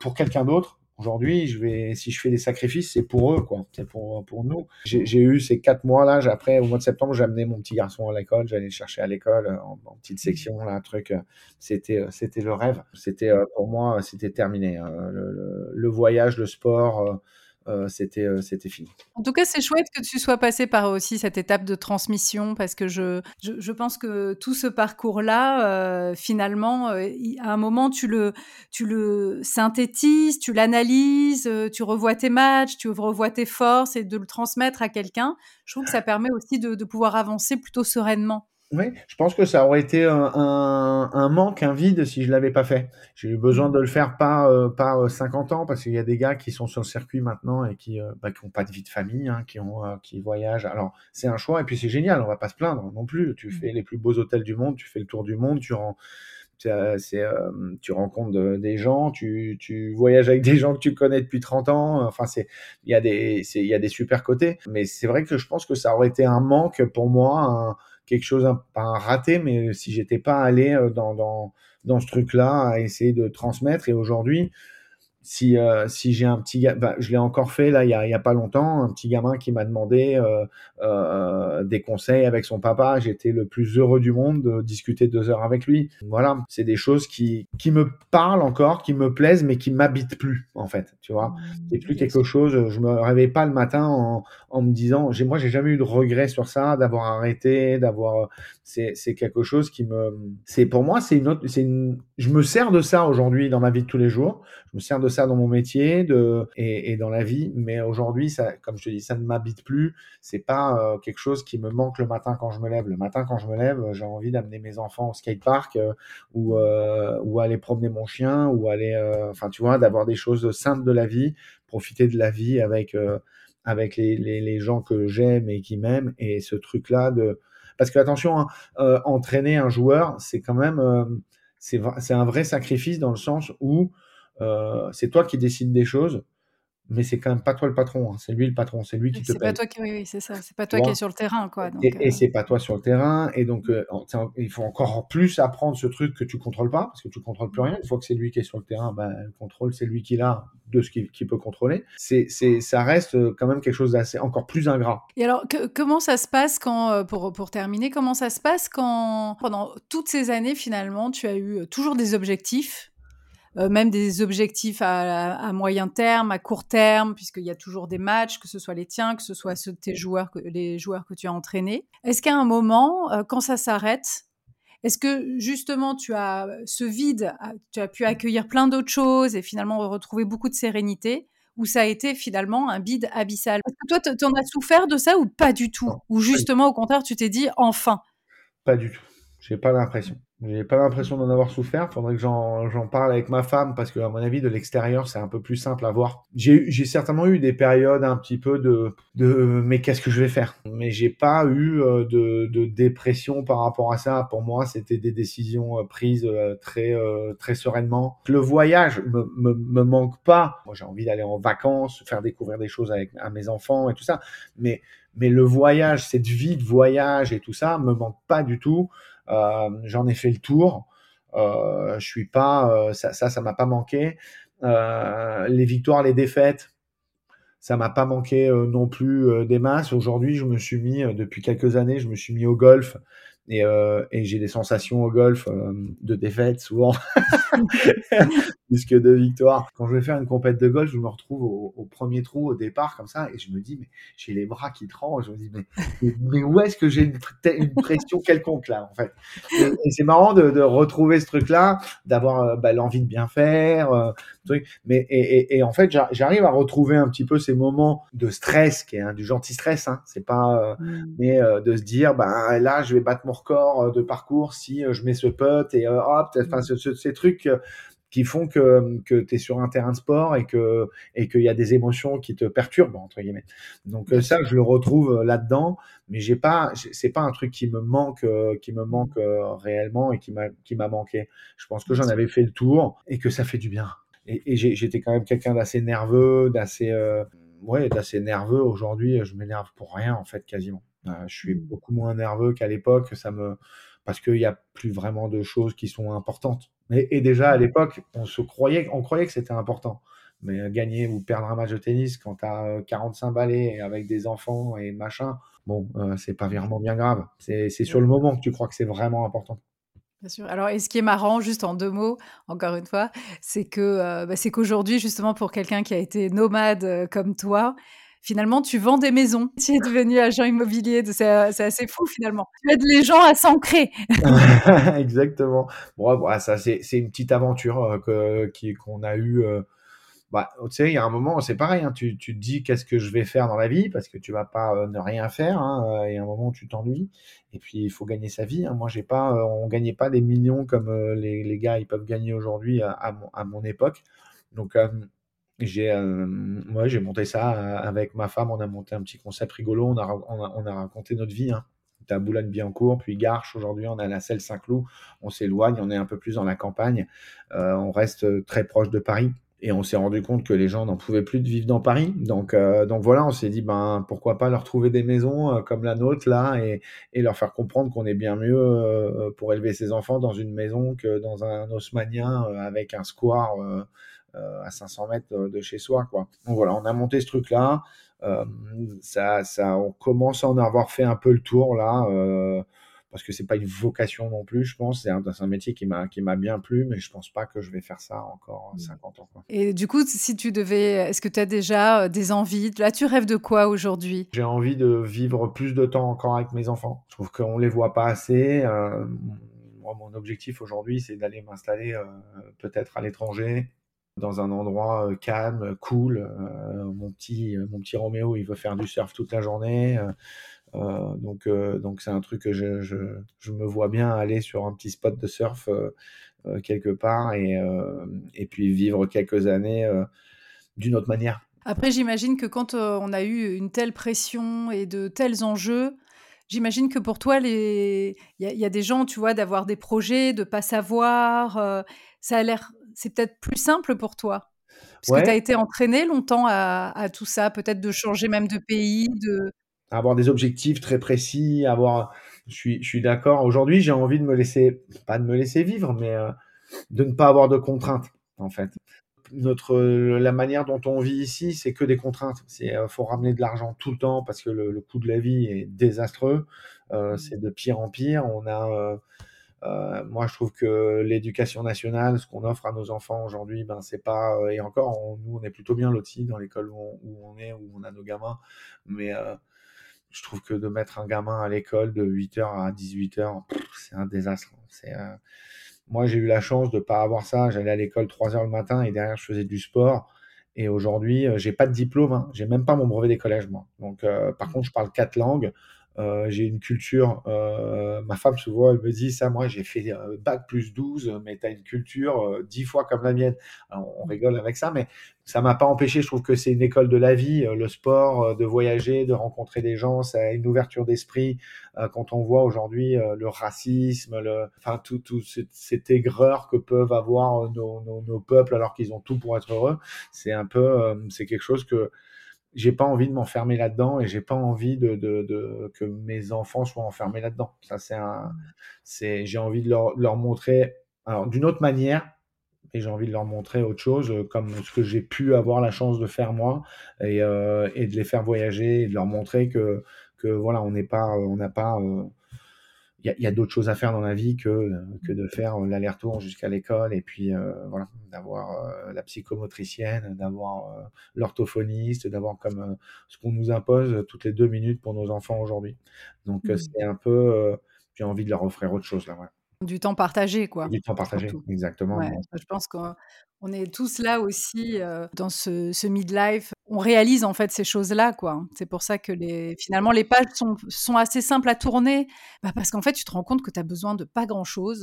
[0.00, 0.77] pour quelqu'un d'autre.
[0.98, 3.66] Aujourd'hui, je vais, si je fais des sacrifices, c'est pour eux, quoi.
[3.70, 4.66] C'est pour, pour nous.
[4.84, 6.18] J'ai eu ces quatre mois-là.
[6.28, 8.48] Après, au mois de septembre, amené mon petit garçon à l'école.
[8.48, 11.12] J'allais le chercher à l'école euh, en, petite section, là, un truc.
[11.12, 11.20] Euh,
[11.60, 12.82] c'était, euh, c'était le rêve.
[12.94, 14.80] C'était, pour moi, c'était terminé.
[15.12, 17.20] Le, le, voyage, le sport,
[17.68, 18.88] euh, c'était euh, c'était fini.
[19.14, 22.54] En tout cas, c'est chouette que tu sois passé par aussi cette étape de transmission
[22.54, 28.06] parce que je, je, pense que tout ce parcours-là, euh, finalement, à un moment, tu
[28.06, 28.32] le,
[28.70, 34.16] tu le synthétises, tu l'analyses, tu revois tes matchs, tu revois tes forces et de
[34.16, 35.36] le transmettre à quelqu'un.
[35.66, 38.48] Je trouve que ça permet aussi de pouvoir avancer plutôt sereinement.
[38.70, 42.50] Oui, je pense que ça aurait été un, un, manque, un vide si je l'avais
[42.50, 42.90] pas fait.
[43.14, 45.98] J'ai eu besoin de le faire pas euh, par 50 euh, ans parce qu'il y
[45.98, 48.50] a des gars qui sont sur le circuit maintenant et qui euh, bah, qui ont
[48.50, 50.66] pas de vie de famille, hein, qui ont euh, qui voyagent.
[50.66, 53.34] Alors c'est un choix et puis c'est génial, on va pas se plaindre non plus.
[53.36, 53.52] Tu mmh.
[53.52, 55.96] fais les plus beaux hôtels du monde, tu fais le tour du monde, tu rends
[56.58, 57.22] c'est,
[57.80, 61.68] tu rencontres des gens, tu, tu voyages avec des gens que tu connais depuis 30
[61.68, 62.04] ans.
[62.04, 62.48] Enfin, c'est,
[62.82, 64.58] il y a des, il y a des super côtés.
[64.68, 67.76] Mais c'est vrai que je pense que ça aurait été un manque pour moi, un,
[68.08, 71.52] quelque chose, pas raté, mais si j'étais pas allé euh, dans, dans,
[71.84, 73.88] dans ce truc-là à essayer de transmettre.
[73.88, 74.50] Et aujourd'hui,
[75.22, 78.06] si, euh, si j'ai un petit bah, je l'ai encore fait là il y a,
[78.06, 80.46] y a pas longtemps, un petit gamin qui m'a demandé euh,
[80.82, 85.28] euh, des conseils avec son papa, j'étais le plus heureux du monde de discuter deux
[85.28, 85.90] heures avec lui.
[86.06, 90.18] Voilà, c'est des choses qui, qui me parlent encore, qui me plaisent, mais qui m'habitent
[90.18, 91.28] plus en fait, tu vois.
[91.28, 91.34] Mmh,
[91.70, 95.24] c'est plus quelque chose, je me réveille pas le matin en, en me disant, j'ai,
[95.24, 98.28] moi j'ai jamais eu de regret sur ça, d'avoir arrêté, d'avoir,
[98.62, 102.30] c'est, c'est quelque chose qui me, c'est pour moi c'est une autre, c'est une, je
[102.30, 104.42] me sers de ça aujourd'hui dans ma vie de tous les jours,
[104.72, 108.30] je me sers de ça dans mon métier de, et, dans la vie, mais aujourd'hui,
[108.30, 109.94] ça, comme je te dis, ça ne m'habite plus.
[110.20, 112.88] C'est pas euh, quelque chose qui me manque le matin quand je me lève.
[112.88, 115.92] Le matin quand je me lève, j'ai envie d'amener mes enfants au skatepark euh,
[116.34, 118.96] ou, euh, ou aller promener mon chien ou aller,
[119.30, 121.34] enfin, tu vois, d'avoir des choses simples de la vie,
[121.66, 122.96] profiter de la vie avec
[123.64, 127.38] avec les, les, gens que j'aime et qui m'aiment et ce truc là de
[127.76, 128.46] parce que attention hein,
[129.04, 131.20] entraîner un joueur c'est quand même
[131.58, 133.92] c'est un vrai sacrifice dans le sens où
[134.40, 136.22] euh, c'est toi qui décides des choses,
[136.90, 138.16] mais c'est quand même pas toi le patron, hein.
[138.18, 139.38] c'est lui le patron, c'est lui qui te paye.
[139.38, 141.70] Pas toi qui, oui, c'est ça, c'est pas toi qui es sur le terrain, quoi.
[141.82, 142.10] et, euh.
[142.10, 143.84] c'est pas toi sur le terrain, et donc euh,
[144.36, 147.50] il faut encore plus apprendre ce truc que tu contrôles pas, parce que tu contrôles
[147.50, 147.76] plus rien.
[147.76, 150.02] Une fois que c'est lui qui est sur le terrain, ben, le contrôle c'est lui
[150.02, 151.84] qui l'a de ce qu'il peut contrôler.
[151.96, 155.06] C'est, c'est, ça reste quand même quelque chose d'assez encore plus ingrat.
[155.16, 159.36] Et alors, comment ça se passe quand, pour, pour terminer, comment ça se passe quand
[159.40, 162.87] pendant toutes ces années finalement, tu as eu toujours des objectifs
[163.58, 167.98] euh, même des objectifs à, moyen terme, à court terme, puisqu'il y a toujours des
[167.98, 171.04] matchs, que ce soit les tiens, que ce soit ceux de tes joueurs, les joueurs
[171.06, 171.86] que tu as entraînés.
[172.04, 174.26] Est-ce qu'à un moment, euh, quand ça s'arrête,
[174.84, 177.34] est-ce que justement tu as ce vide,
[177.72, 181.80] tu as pu accueillir plein d'autres choses et finalement retrouver beaucoup de sérénité ou ça
[181.80, 183.60] a été finalement un vide abyssal?
[183.88, 185.90] Toi, tu en as souffert de ça ou pas du tout?
[186.08, 188.00] Ou justement, au contraire, tu t'es dit enfin?
[188.62, 189.02] Pas du tout.
[189.40, 190.16] J'ai pas l'impression.
[190.40, 191.92] J'ai pas l'impression d'en avoir souffert.
[191.92, 195.18] Faudrait que j'en parle avec ma femme parce que, à mon avis, de l'extérieur, c'est
[195.18, 196.22] un peu plus simple à voir.
[196.36, 200.28] J'ai certainement eu des périodes un petit peu de, de mais qu'est-ce que je vais
[200.28, 200.54] faire?
[200.72, 204.28] Mais j'ai pas eu euh, de, de, dépression par rapport à ça.
[204.30, 206.94] Pour moi, c'était des décisions euh, prises euh, très,
[207.40, 208.18] très sereinement.
[208.28, 210.58] Le voyage me, me, me manque pas.
[210.66, 213.94] Moi, j'ai envie d'aller en vacances, faire découvrir des choses avec à mes enfants et
[213.94, 214.20] tout ça.
[214.56, 214.82] Mais,
[215.16, 218.90] mais le voyage, cette vie de voyage et tout ça, me manque pas du tout.
[219.28, 220.86] Euh, j'en ai fait le tour.
[221.34, 224.16] Euh, je suis pas, euh, ça, ça, ça m'a pas manqué.
[224.62, 226.70] les victoires, les défaites,
[227.60, 229.92] ça m'a pas manqué non plus des masses.
[229.92, 232.96] Aujourd'hui, je me suis mis, depuis quelques années, je me suis mis au golf
[233.48, 235.72] et, euh, et j'ai des sensations au golf euh,
[236.02, 236.94] de défaite souvent,
[238.68, 239.72] plus que de victoire.
[239.74, 242.50] Quand je vais faire une compète de golf, je me retrouve au, au, premier trou
[242.50, 243.88] au départ comme ça et je me dis mais
[244.18, 245.24] j'ai les bras qui tremblent.
[245.24, 245.66] Je me dis mais,
[246.20, 247.18] mais, où est-ce que j'ai une,
[247.58, 249.12] une, pression quelconque là en fait?
[249.58, 253.28] Et, c'est marrant de, de, retrouver ce truc là, d'avoir euh, bah, l'envie de bien
[253.28, 254.12] faire, euh,
[254.48, 254.66] truc.
[254.84, 258.84] Mais et, et, en fait j'arrive à retrouver un petit peu ces moments de stress
[258.84, 259.88] qui est hein, du gentil stress.
[259.88, 261.14] Hein, c'est pas mmh.
[261.18, 264.84] mais de se dire bah là je vais battre mon record euh, de parcours si
[264.84, 266.94] euh, je mets ce putt et euh, hop, enfin, mmh.
[266.94, 267.48] ces trucs
[268.10, 271.42] qui font que, que tu es sur un terrain de sport et que et qu'il
[271.42, 273.44] y a des émotions qui te perturbent entre guillemets.
[273.84, 275.76] Donc ça je le retrouve là-dedans,
[276.08, 278.24] mais j'ai pas c'est pas un truc qui me manque
[278.62, 279.18] qui me manque
[279.62, 281.28] réellement et qui m'a qui m'a manqué.
[281.58, 283.90] Je pense que j'en avais fait le tour et que ça fait du bien.
[284.28, 286.92] Et, et j'étais quand même quelqu'un d'assez nerveux, d'assez
[287.62, 290.82] ouais, d'assez nerveux aujourd'hui, je m'énerve pour rien en fait quasiment.
[291.06, 291.60] Euh, je suis mmh.
[291.60, 293.56] beaucoup moins nerveux qu'à l'époque, ça me
[294.04, 296.70] parce qu'il n'y a plus vraiment de choses qui sont importantes.
[296.90, 297.60] Et, et déjà à mmh.
[297.60, 300.02] l'époque, on se croyait, on croyait que c'était important.
[300.40, 304.06] Mais euh, gagner ou perdre un match de tennis quand tu as 45 balais avec
[304.06, 307.26] des enfants et machin, bon, euh, c'est pas vraiment bien grave.
[307.38, 309.60] C'est sur le moment que tu crois que c'est vraiment important.
[310.20, 310.46] Bien sûr.
[310.46, 313.10] Alors, et ce qui est marrant, juste en deux mots, encore une fois,
[313.40, 317.76] c'est que bah, c'est qu'aujourd'hui, justement, pour quelqu'un qui a été nomade comme toi,
[318.22, 319.50] finalement, tu vends des maisons.
[319.64, 321.02] Tu es devenu agent immobilier.
[321.04, 322.48] C'est, assez fou, finalement.
[322.62, 323.90] Tu aides les gens à s'ancrer.
[324.96, 325.68] Exactement.
[325.96, 328.50] Bon, ça, c'est, une petite aventure euh,
[328.84, 329.44] qu'on a eue.
[330.28, 332.40] Euh, bah, tu sais, il y a un moment, c'est pareil, hein, tu, tu, te
[332.40, 334.86] dis qu'est-ce que je vais faire dans la vie, parce que tu vas pas euh,
[334.86, 337.10] ne rien faire, hein, il y a un moment tu t'ennuies,
[337.52, 338.66] et puis il faut gagner sa vie.
[338.66, 338.74] Hein.
[338.74, 342.32] Moi, j'ai pas, on gagnait pas des millions comme les, les, gars ils peuvent gagner
[342.34, 344.02] aujourd'hui à, à, mon, à, mon, époque.
[344.52, 344.76] Donc,
[345.58, 348.50] j'ai euh, ouais, j'ai monté ça euh, avec ma femme.
[348.50, 349.86] On a monté un petit concept rigolo.
[349.86, 351.50] On a, on a, on a raconté notre vie.
[351.52, 351.64] Hein.
[352.10, 353.56] à Boulogne-Billancourt, puis Garches.
[353.56, 354.84] Aujourd'hui, on a la Selle Saint-Cloud.
[355.20, 357.06] On s'éloigne, on est un peu plus dans la campagne.
[357.52, 359.32] Euh, on reste très proche de Paris.
[359.60, 362.14] Et on s'est rendu compte que les gens n'en pouvaient plus de vivre dans Paris.
[362.16, 365.62] Donc, euh, donc voilà, on s'est dit, ben, pourquoi pas leur trouver des maisons euh,
[365.62, 366.80] comme la nôtre là et,
[367.12, 370.54] et leur faire comprendre qu'on est bien mieux euh, pour élever ses enfants dans une
[370.54, 373.56] maison que dans un haussmanien avec un square
[374.34, 376.28] à 500 mètres de chez soi, quoi.
[376.46, 377.82] Donc voilà, on a monté ce truc-là.
[379.00, 382.06] ça, ça, on commence à en avoir fait un peu le tour là
[383.10, 385.02] parce que c'est pas une vocation non plus, je pense.
[385.02, 387.60] C'est un, un, métier qui m'a qui m'a bien plu, mais je pense pas que
[387.60, 389.20] je vais faire ça encore 50 mmh.
[389.22, 389.28] ans.
[389.32, 389.44] Quoi.
[389.48, 392.70] Et du coup, si tu devais, est-ce que tu as déjà euh, des envies?
[392.78, 394.28] Là, tu rêves de quoi aujourd'hui?
[394.32, 397.04] J'ai envie de vivre plus de temps encore avec mes enfants.
[397.08, 398.62] Je trouve qu'on les voit pas assez.
[398.62, 399.06] Euh,
[399.80, 402.04] moi, mon objectif aujourd'hui, c'est d'aller m'installer euh,
[402.58, 403.70] peut-être à l'étranger,
[404.18, 406.28] dans un endroit calme, cool.
[406.84, 409.96] mon petit mon petit Roméo, il veut faire du surf toute la journée.
[410.74, 412.96] Euh, donc, euh, donc c'est un truc que je, je,
[413.38, 417.60] je, me vois bien aller sur un petit spot de surf euh, quelque part et,
[418.34, 419.90] et puis vivre quelques années
[420.76, 421.40] d'une autre manière.
[421.64, 425.96] Après, j'imagine que quand on a eu une telle pression et de tels enjeux,
[426.46, 430.32] j'imagine que pour toi, il y, y, a des gens, tu vois, d'avoir des projets,
[430.32, 431.84] de pas savoir,
[432.20, 434.50] ça a l'air, c'est peut-être plus simple pour toi.
[435.06, 438.48] Parce que tu as été entraîné longtemps à, à tout ça, peut-être de changer même
[438.48, 439.52] de pays, de
[439.90, 442.12] avoir des objectifs très précis, avoir.
[442.46, 443.44] Je suis, je suis d'accord.
[443.44, 446.30] Aujourd'hui, j'ai envie de me laisser, pas de me laisser vivre, mais euh,
[446.90, 448.06] de ne pas avoir de contraintes,
[448.38, 448.70] en fait.
[449.32, 452.42] Notre, la manière dont on vit ici, c'est que des contraintes.
[452.46, 455.08] C'est, euh, faut ramener de l'argent tout le temps parce que le, le coût de
[455.08, 456.46] la vie est désastreux.
[456.92, 457.18] Euh, mmh.
[457.18, 458.24] c'est de pire en pire.
[458.24, 458.98] On a,
[459.64, 463.82] euh, moi, je trouve que l'éducation nationale, ce qu'on offre à nos enfants aujourd'hui, ben
[463.82, 464.38] c'est pas.
[464.50, 467.70] et encore, on, nous, on est plutôt bien lotis dans l'école où on, est, où
[467.74, 468.38] on a nos gamins,
[468.86, 469.12] mais
[470.10, 473.42] je trouve que de mettre un gamin à l'école de 8h à 18h,
[473.76, 474.52] c'est un désastre.
[474.68, 475.14] C'est, euh,
[475.88, 477.50] Moi, j'ai eu la chance de ne pas avoir ça.
[477.50, 480.10] J'allais à l'école 3h le matin et derrière, je faisais du sport.
[480.56, 482.12] Et aujourd'hui, euh, j'ai pas de diplôme.
[482.12, 482.30] Hein.
[482.32, 483.66] J'ai même pas mon brevet des collèges, moi.
[483.78, 484.52] Donc, euh, par mmh.
[484.52, 485.52] contre, je parle quatre langues.
[485.98, 489.92] Euh, j'ai une culture, euh, ma femme souvent elle me dit ça, moi j'ai fait
[489.92, 493.34] euh, bac plus 12, mais tu as une culture dix fois comme la mienne.
[493.72, 494.86] on rigole avec ça, mais
[495.24, 498.36] ça m'a pas empêché, je trouve que c'est une école de la vie, le sport,
[498.36, 501.38] de voyager, de rencontrer des gens, ça a une ouverture d'esprit.
[501.92, 507.50] quand on voit aujourd'hui le racisme, le, enfin tout, tout cette, aigreur que peuvent avoir
[507.50, 509.78] nos, nos, nos peuples alors qu'ils ont tout pour être heureux,
[510.12, 511.90] c'est un peu, c'est quelque chose que
[512.54, 516.32] j'ai pas envie de m'enfermer là-dedans et j'ai pas envie de, de, de, que mes
[516.32, 517.54] enfants soient enfermés là-dedans.
[517.60, 518.32] Ça, c'est un,
[518.84, 520.74] c'est, j'ai envie de leur, leur montrer,
[521.06, 522.08] alors d'une autre manière,
[522.74, 525.60] et j'ai envie de leur montrer autre chose, euh, comme ce que j'ai pu avoir
[525.60, 526.62] la chance de faire moi,
[527.00, 529.84] et, euh, et de les faire voyager, et de leur montrer que,
[530.18, 532.04] que voilà, on n'est pas, on n'a pas, euh,
[533.04, 534.72] il y a, d'autres choses à faire dans la vie que,
[535.06, 540.72] que de faire l'aller-retour jusqu'à l'école et puis euh, voilà, d'avoir euh, la psychomotricienne, d'avoir
[540.72, 540.82] euh,
[541.14, 542.76] l'orthophoniste, d'avoir comme
[543.06, 545.76] ce qu'on nous impose toutes les deux minutes pour nos enfants aujourd'hui.
[546.26, 546.56] Donc mmh.
[546.56, 547.56] c'est un peu,
[547.94, 549.14] j'ai envie de leur offrir autre chose là.
[549.14, 549.28] Ouais.
[549.64, 550.68] Du temps partagé, quoi.
[550.68, 552.00] Du temps partagé, exactement.
[552.00, 552.68] je pense
[553.40, 554.78] qu'on est tous là aussi
[555.14, 556.52] dans ce, ce midlife.
[556.70, 558.44] On réalise en fait ces choses-là, quoi.
[558.54, 562.08] C'est pour ça que les, finalement les pages sont, sont assez simples à tourner,
[562.42, 564.82] bah, parce qu'en fait tu te rends compte que tu as besoin de pas grand-chose.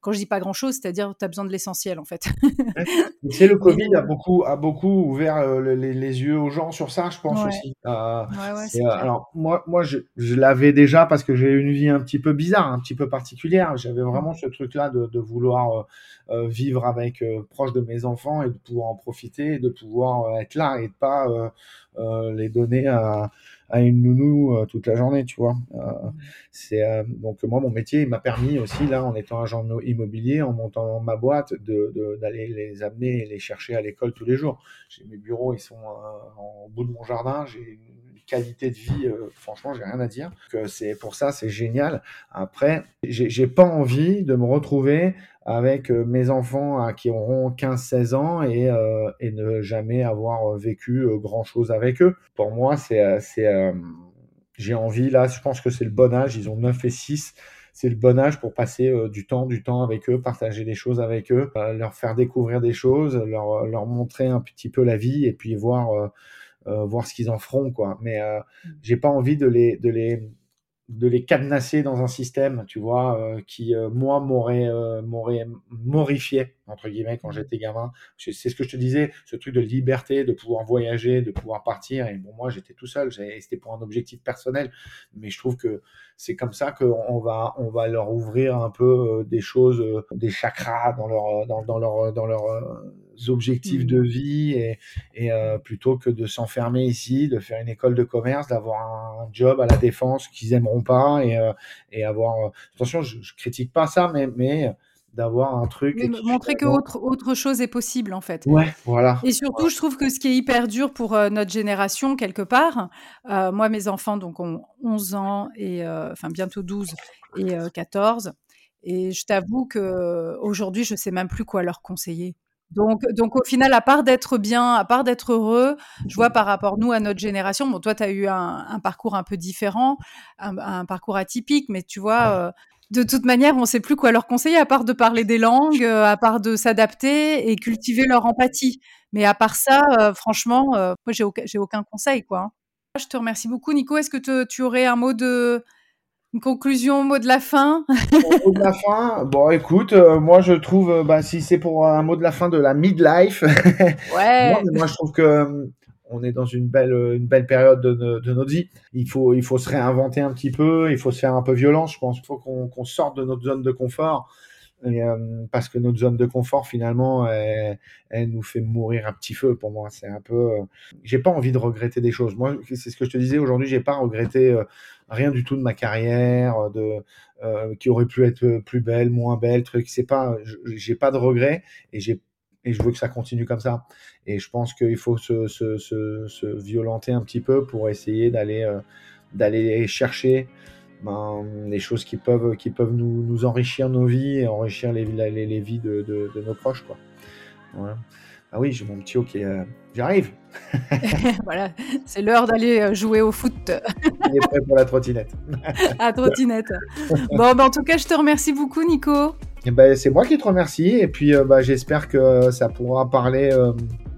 [0.00, 2.28] quand je dis pas grand-chose, c'est-à-dire tu as besoin de l'essentiel en fait.
[3.30, 7.10] c'est le Covid a beaucoup, a beaucoup ouvert les, les, yeux aux gens sur ça,
[7.10, 7.74] je pense aussi.
[7.86, 8.24] Euh,
[8.90, 12.32] alors moi, moi je, je l'avais déjà parce que j'ai une vie un petit peu
[12.32, 13.44] bizarre, un petit peu particulière
[13.76, 15.82] j'avais vraiment ce truc-là de, de vouloir euh,
[16.23, 19.68] euh, vivre avec euh, proche de mes enfants et de pouvoir en profiter, et de
[19.68, 21.26] pouvoir être là et de pas
[22.32, 23.30] les donner à,
[23.68, 25.54] à une nounou toute la journée, tu vois.
[26.50, 30.98] c'est donc moi mon métier m'a permis aussi là en étant agent immobilier, en montant
[31.00, 34.60] ma boîte, de d'aller les amener et les chercher à l'école tous les jours.
[34.88, 37.46] J'ai mes bureaux, ils sont en bout de mon jardin.
[37.46, 37.78] J'ai
[38.26, 40.30] qualité de vie, euh, franchement, j'ai rien à dire.
[40.50, 42.02] Que c'est pour ça, c'est génial.
[42.30, 45.14] Après, j'ai pas envie de me retrouver
[45.46, 51.06] avec euh, mes enfants qui auront 15-16 ans et, euh, et ne jamais avoir vécu
[51.18, 52.16] grand chose avec eux.
[52.34, 53.20] Pour moi, c'est,
[54.56, 55.26] j'ai envie là.
[55.26, 56.36] Je pense que c'est le bon âge.
[56.36, 57.34] Ils ont 9 et 6
[57.76, 61.00] c'est le bon âge pour passer du temps, du temps avec eux, partager des choses
[61.00, 65.32] avec eux, leur faire découvrir des choses, leur, montrer un petit peu la vie et
[65.32, 66.06] puis voir euh,
[66.66, 67.98] voir ce qu'ils en feront, quoi.
[68.02, 68.68] Mais euh, mmh.
[68.82, 70.28] j'ai pas envie de les, de les,
[70.88, 74.68] de les cadenasser dans un système, tu vois, euh, qui moi m'aurait
[75.02, 77.34] m'aurait morifié entre guillemets quand mmh.
[77.34, 77.92] j'étais gamin.
[78.16, 81.62] C'est ce que je te disais, ce truc de liberté, de pouvoir voyager, de pouvoir
[81.62, 82.06] partir.
[82.08, 84.70] Et bon, moi j'étais tout seul, c'était pour un objectif personnel,
[85.14, 85.82] mais je trouve que
[86.16, 90.92] c'est comme ça qu'on va on va leur ouvrir un peu des choses, des chakras
[90.92, 92.42] dans leur dans, dans leur dans leur
[93.28, 93.86] objectifs mmh.
[93.86, 94.78] de vie et,
[95.14, 99.28] et euh, plutôt que de s'enfermer ici, de faire une école de commerce, d'avoir un
[99.32, 101.52] job à la défense qu'ils aimeront pas et, euh,
[101.92, 102.46] et avoir.
[102.46, 104.74] Euh, attention, je, je critique pas ça, mais mais
[105.14, 105.96] d'avoir un truc.
[106.00, 108.44] Et montrer que autre, autre chose est possible, en fait.
[108.46, 109.20] Ouais, voilà.
[109.24, 112.90] Et surtout, je trouve que ce qui est hyper dur pour notre génération, quelque part,
[113.24, 116.94] moi, mes enfants donc, ont 11 ans, et enfin bientôt 12
[117.36, 118.32] et 14.
[118.84, 122.36] Et je t'avoue qu'aujourd'hui, je ne sais même plus quoi leur conseiller.
[122.70, 125.76] Donc, donc au final, à part d'être bien, à part d'être heureux,
[126.08, 127.68] je vois par rapport nous à notre génération.
[127.68, 129.96] Bon, toi, tu as eu un, parcours un peu différent,
[130.38, 132.52] un, parcours atypique, mais tu vois, euh,
[132.94, 135.38] de toute manière, on ne sait plus quoi leur conseiller à part de parler des
[135.38, 138.80] langues, euh, à part de s'adapter et cultiver leur empathie.
[139.12, 142.50] Mais à part ça, euh, franchement, moi, j'ai aucun, aucun conseil, quoi.
[142.98, 143.96] Je te remercie beaucoup, Nico.
[143.96, 145.64] Est-ce que tu aurais un mot de,
[146.34, 147.84] une conclusion, mot de la fin?
[147.88, 149.24] Mot de la fin?
[149.24, 152.32] Bon, écoute, euh, moi je trouve, euh, bah, si c'est pour un mot de la
[152.32, 153.42] fin de la midlife,
[154.16, 154.60] ouais.
[154.72, 155.66] moi je trouve que euh,
[156.14, 158.70] on est dans une belle, une belle période de, de, notre vie.
[158.92, 161.52] Il faut, il faut se réinventer un petit peu, il faut se faire un peu
[161.52, 161.94] violence.
[161.94, 164.34] Je pense qu'il faut qu'on sorte de notre zone de confort.
[165.50, 169.70] parce que notre zone de confort finalement elle, nous fait mourir un petit feu pour
[169.70, 170.50] moi c'est un peu
[171.04, 173.66] j'ai pas envie de regretter des choses moi c'est ce que je te disais aujourd'hui
[173.66, 174.54] j'ai pas regretté
[175.08, 177.04] rien du tout de ma carrière, euh, de,
[177.42, 179.88] euh, qui aurait pu être plus belle, moins belle, truc.
[179.88, 180.36] C'est pas,
[180.74, 181.62] j'ai pas de regrets
[181.92, 182.20] et j'ai
[182.64, 183.86] et je veux que ça continue comme ça.
[184.26, 188.30] Et je pense qu'il faut se, se, se, se, violenter un petit peu pour essayer
[188.30, 188.80] d'aller euh,
[189.32, 190.48] d'aller chercher
[191.02, 195.04] ben, les choses qui peuvent, qui peuvent nous, nous enrichir nos vies et enrichir les,
[195.04, 196.82] les, les vies de, de, de, nos proches.
[196.82, 196.96] Quoi.
[197.74, 197.98] Voilà.
[198.52, 199.66] Ah oui, j'ai mon petit qui est.
[199.94, 200.30] J'arrive
[201.44, 201.70] Voilà,
[202.06, 203.52] c'est l'heure d'aller euh, jouer au foot.
[204.28, 205.32] Il est prêt pour la trottinette.
[205.98, 206.72] à trottinette.
[207.30, 209.34] Bon, ben, en tout cas, je te remercie beaucoup, Nico.
[209.66, 210.88] Eh ben, c'est moi qui te remercie.
[210.88, 213.72] Et puis, euh, bah, j'espère que ça pourra parler euh,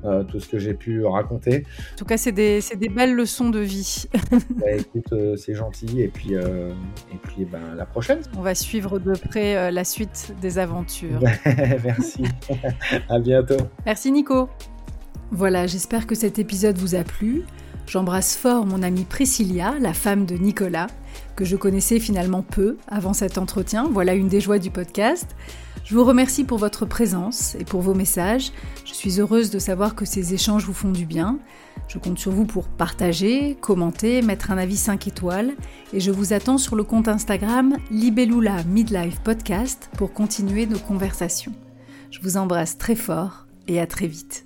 [0.07, 1.65] euh, tout ce que j'ai pu raconter.
[1.95, 4.05] En tout cas, c'est des, des, belles leçons de vie.
[4.51, 6.01] bah, écoute, euh, c'est gentil.
[6.01, 6.71] Et puis, euh,
[7.13, 8.21] et puis ben, la prochaine.
[8.37, 11.19] On va suivre de près la suite des aventures.
[11.85, 12.23] Merci.
[13.09, 13.57] à bientôt.
[13.85, 14.49] Merci, Nico.
[15.33, 17.43] Voilà, j'espère que cet épisode vous a plu.
[17.87, 20.87] J'embrasse fort mon amie Priscilla, la femme de Nicolas,
[21.37, 23.89] que je connaissais finalement peu avant cet entretien.
[23.93, 25.37] Voilà une des joies du podcast.
[25.84, 28.51] Je vous remercie pour votre présence et pour vos messages.
[28.84, 31.39] Je suis heureuse de savoir que ces échanges vous font du bien.
[31.87, 35.53] Je compte sur vous pour partager, commenter, mettre un avis 5 étoiles
[35.93, 41.53] et je vous attends sur le compte Instagram Libellula Midlife Podcast pour continuer nos conversations.
[42.11, 44.46] Je vous embrasse très fort et à très vite.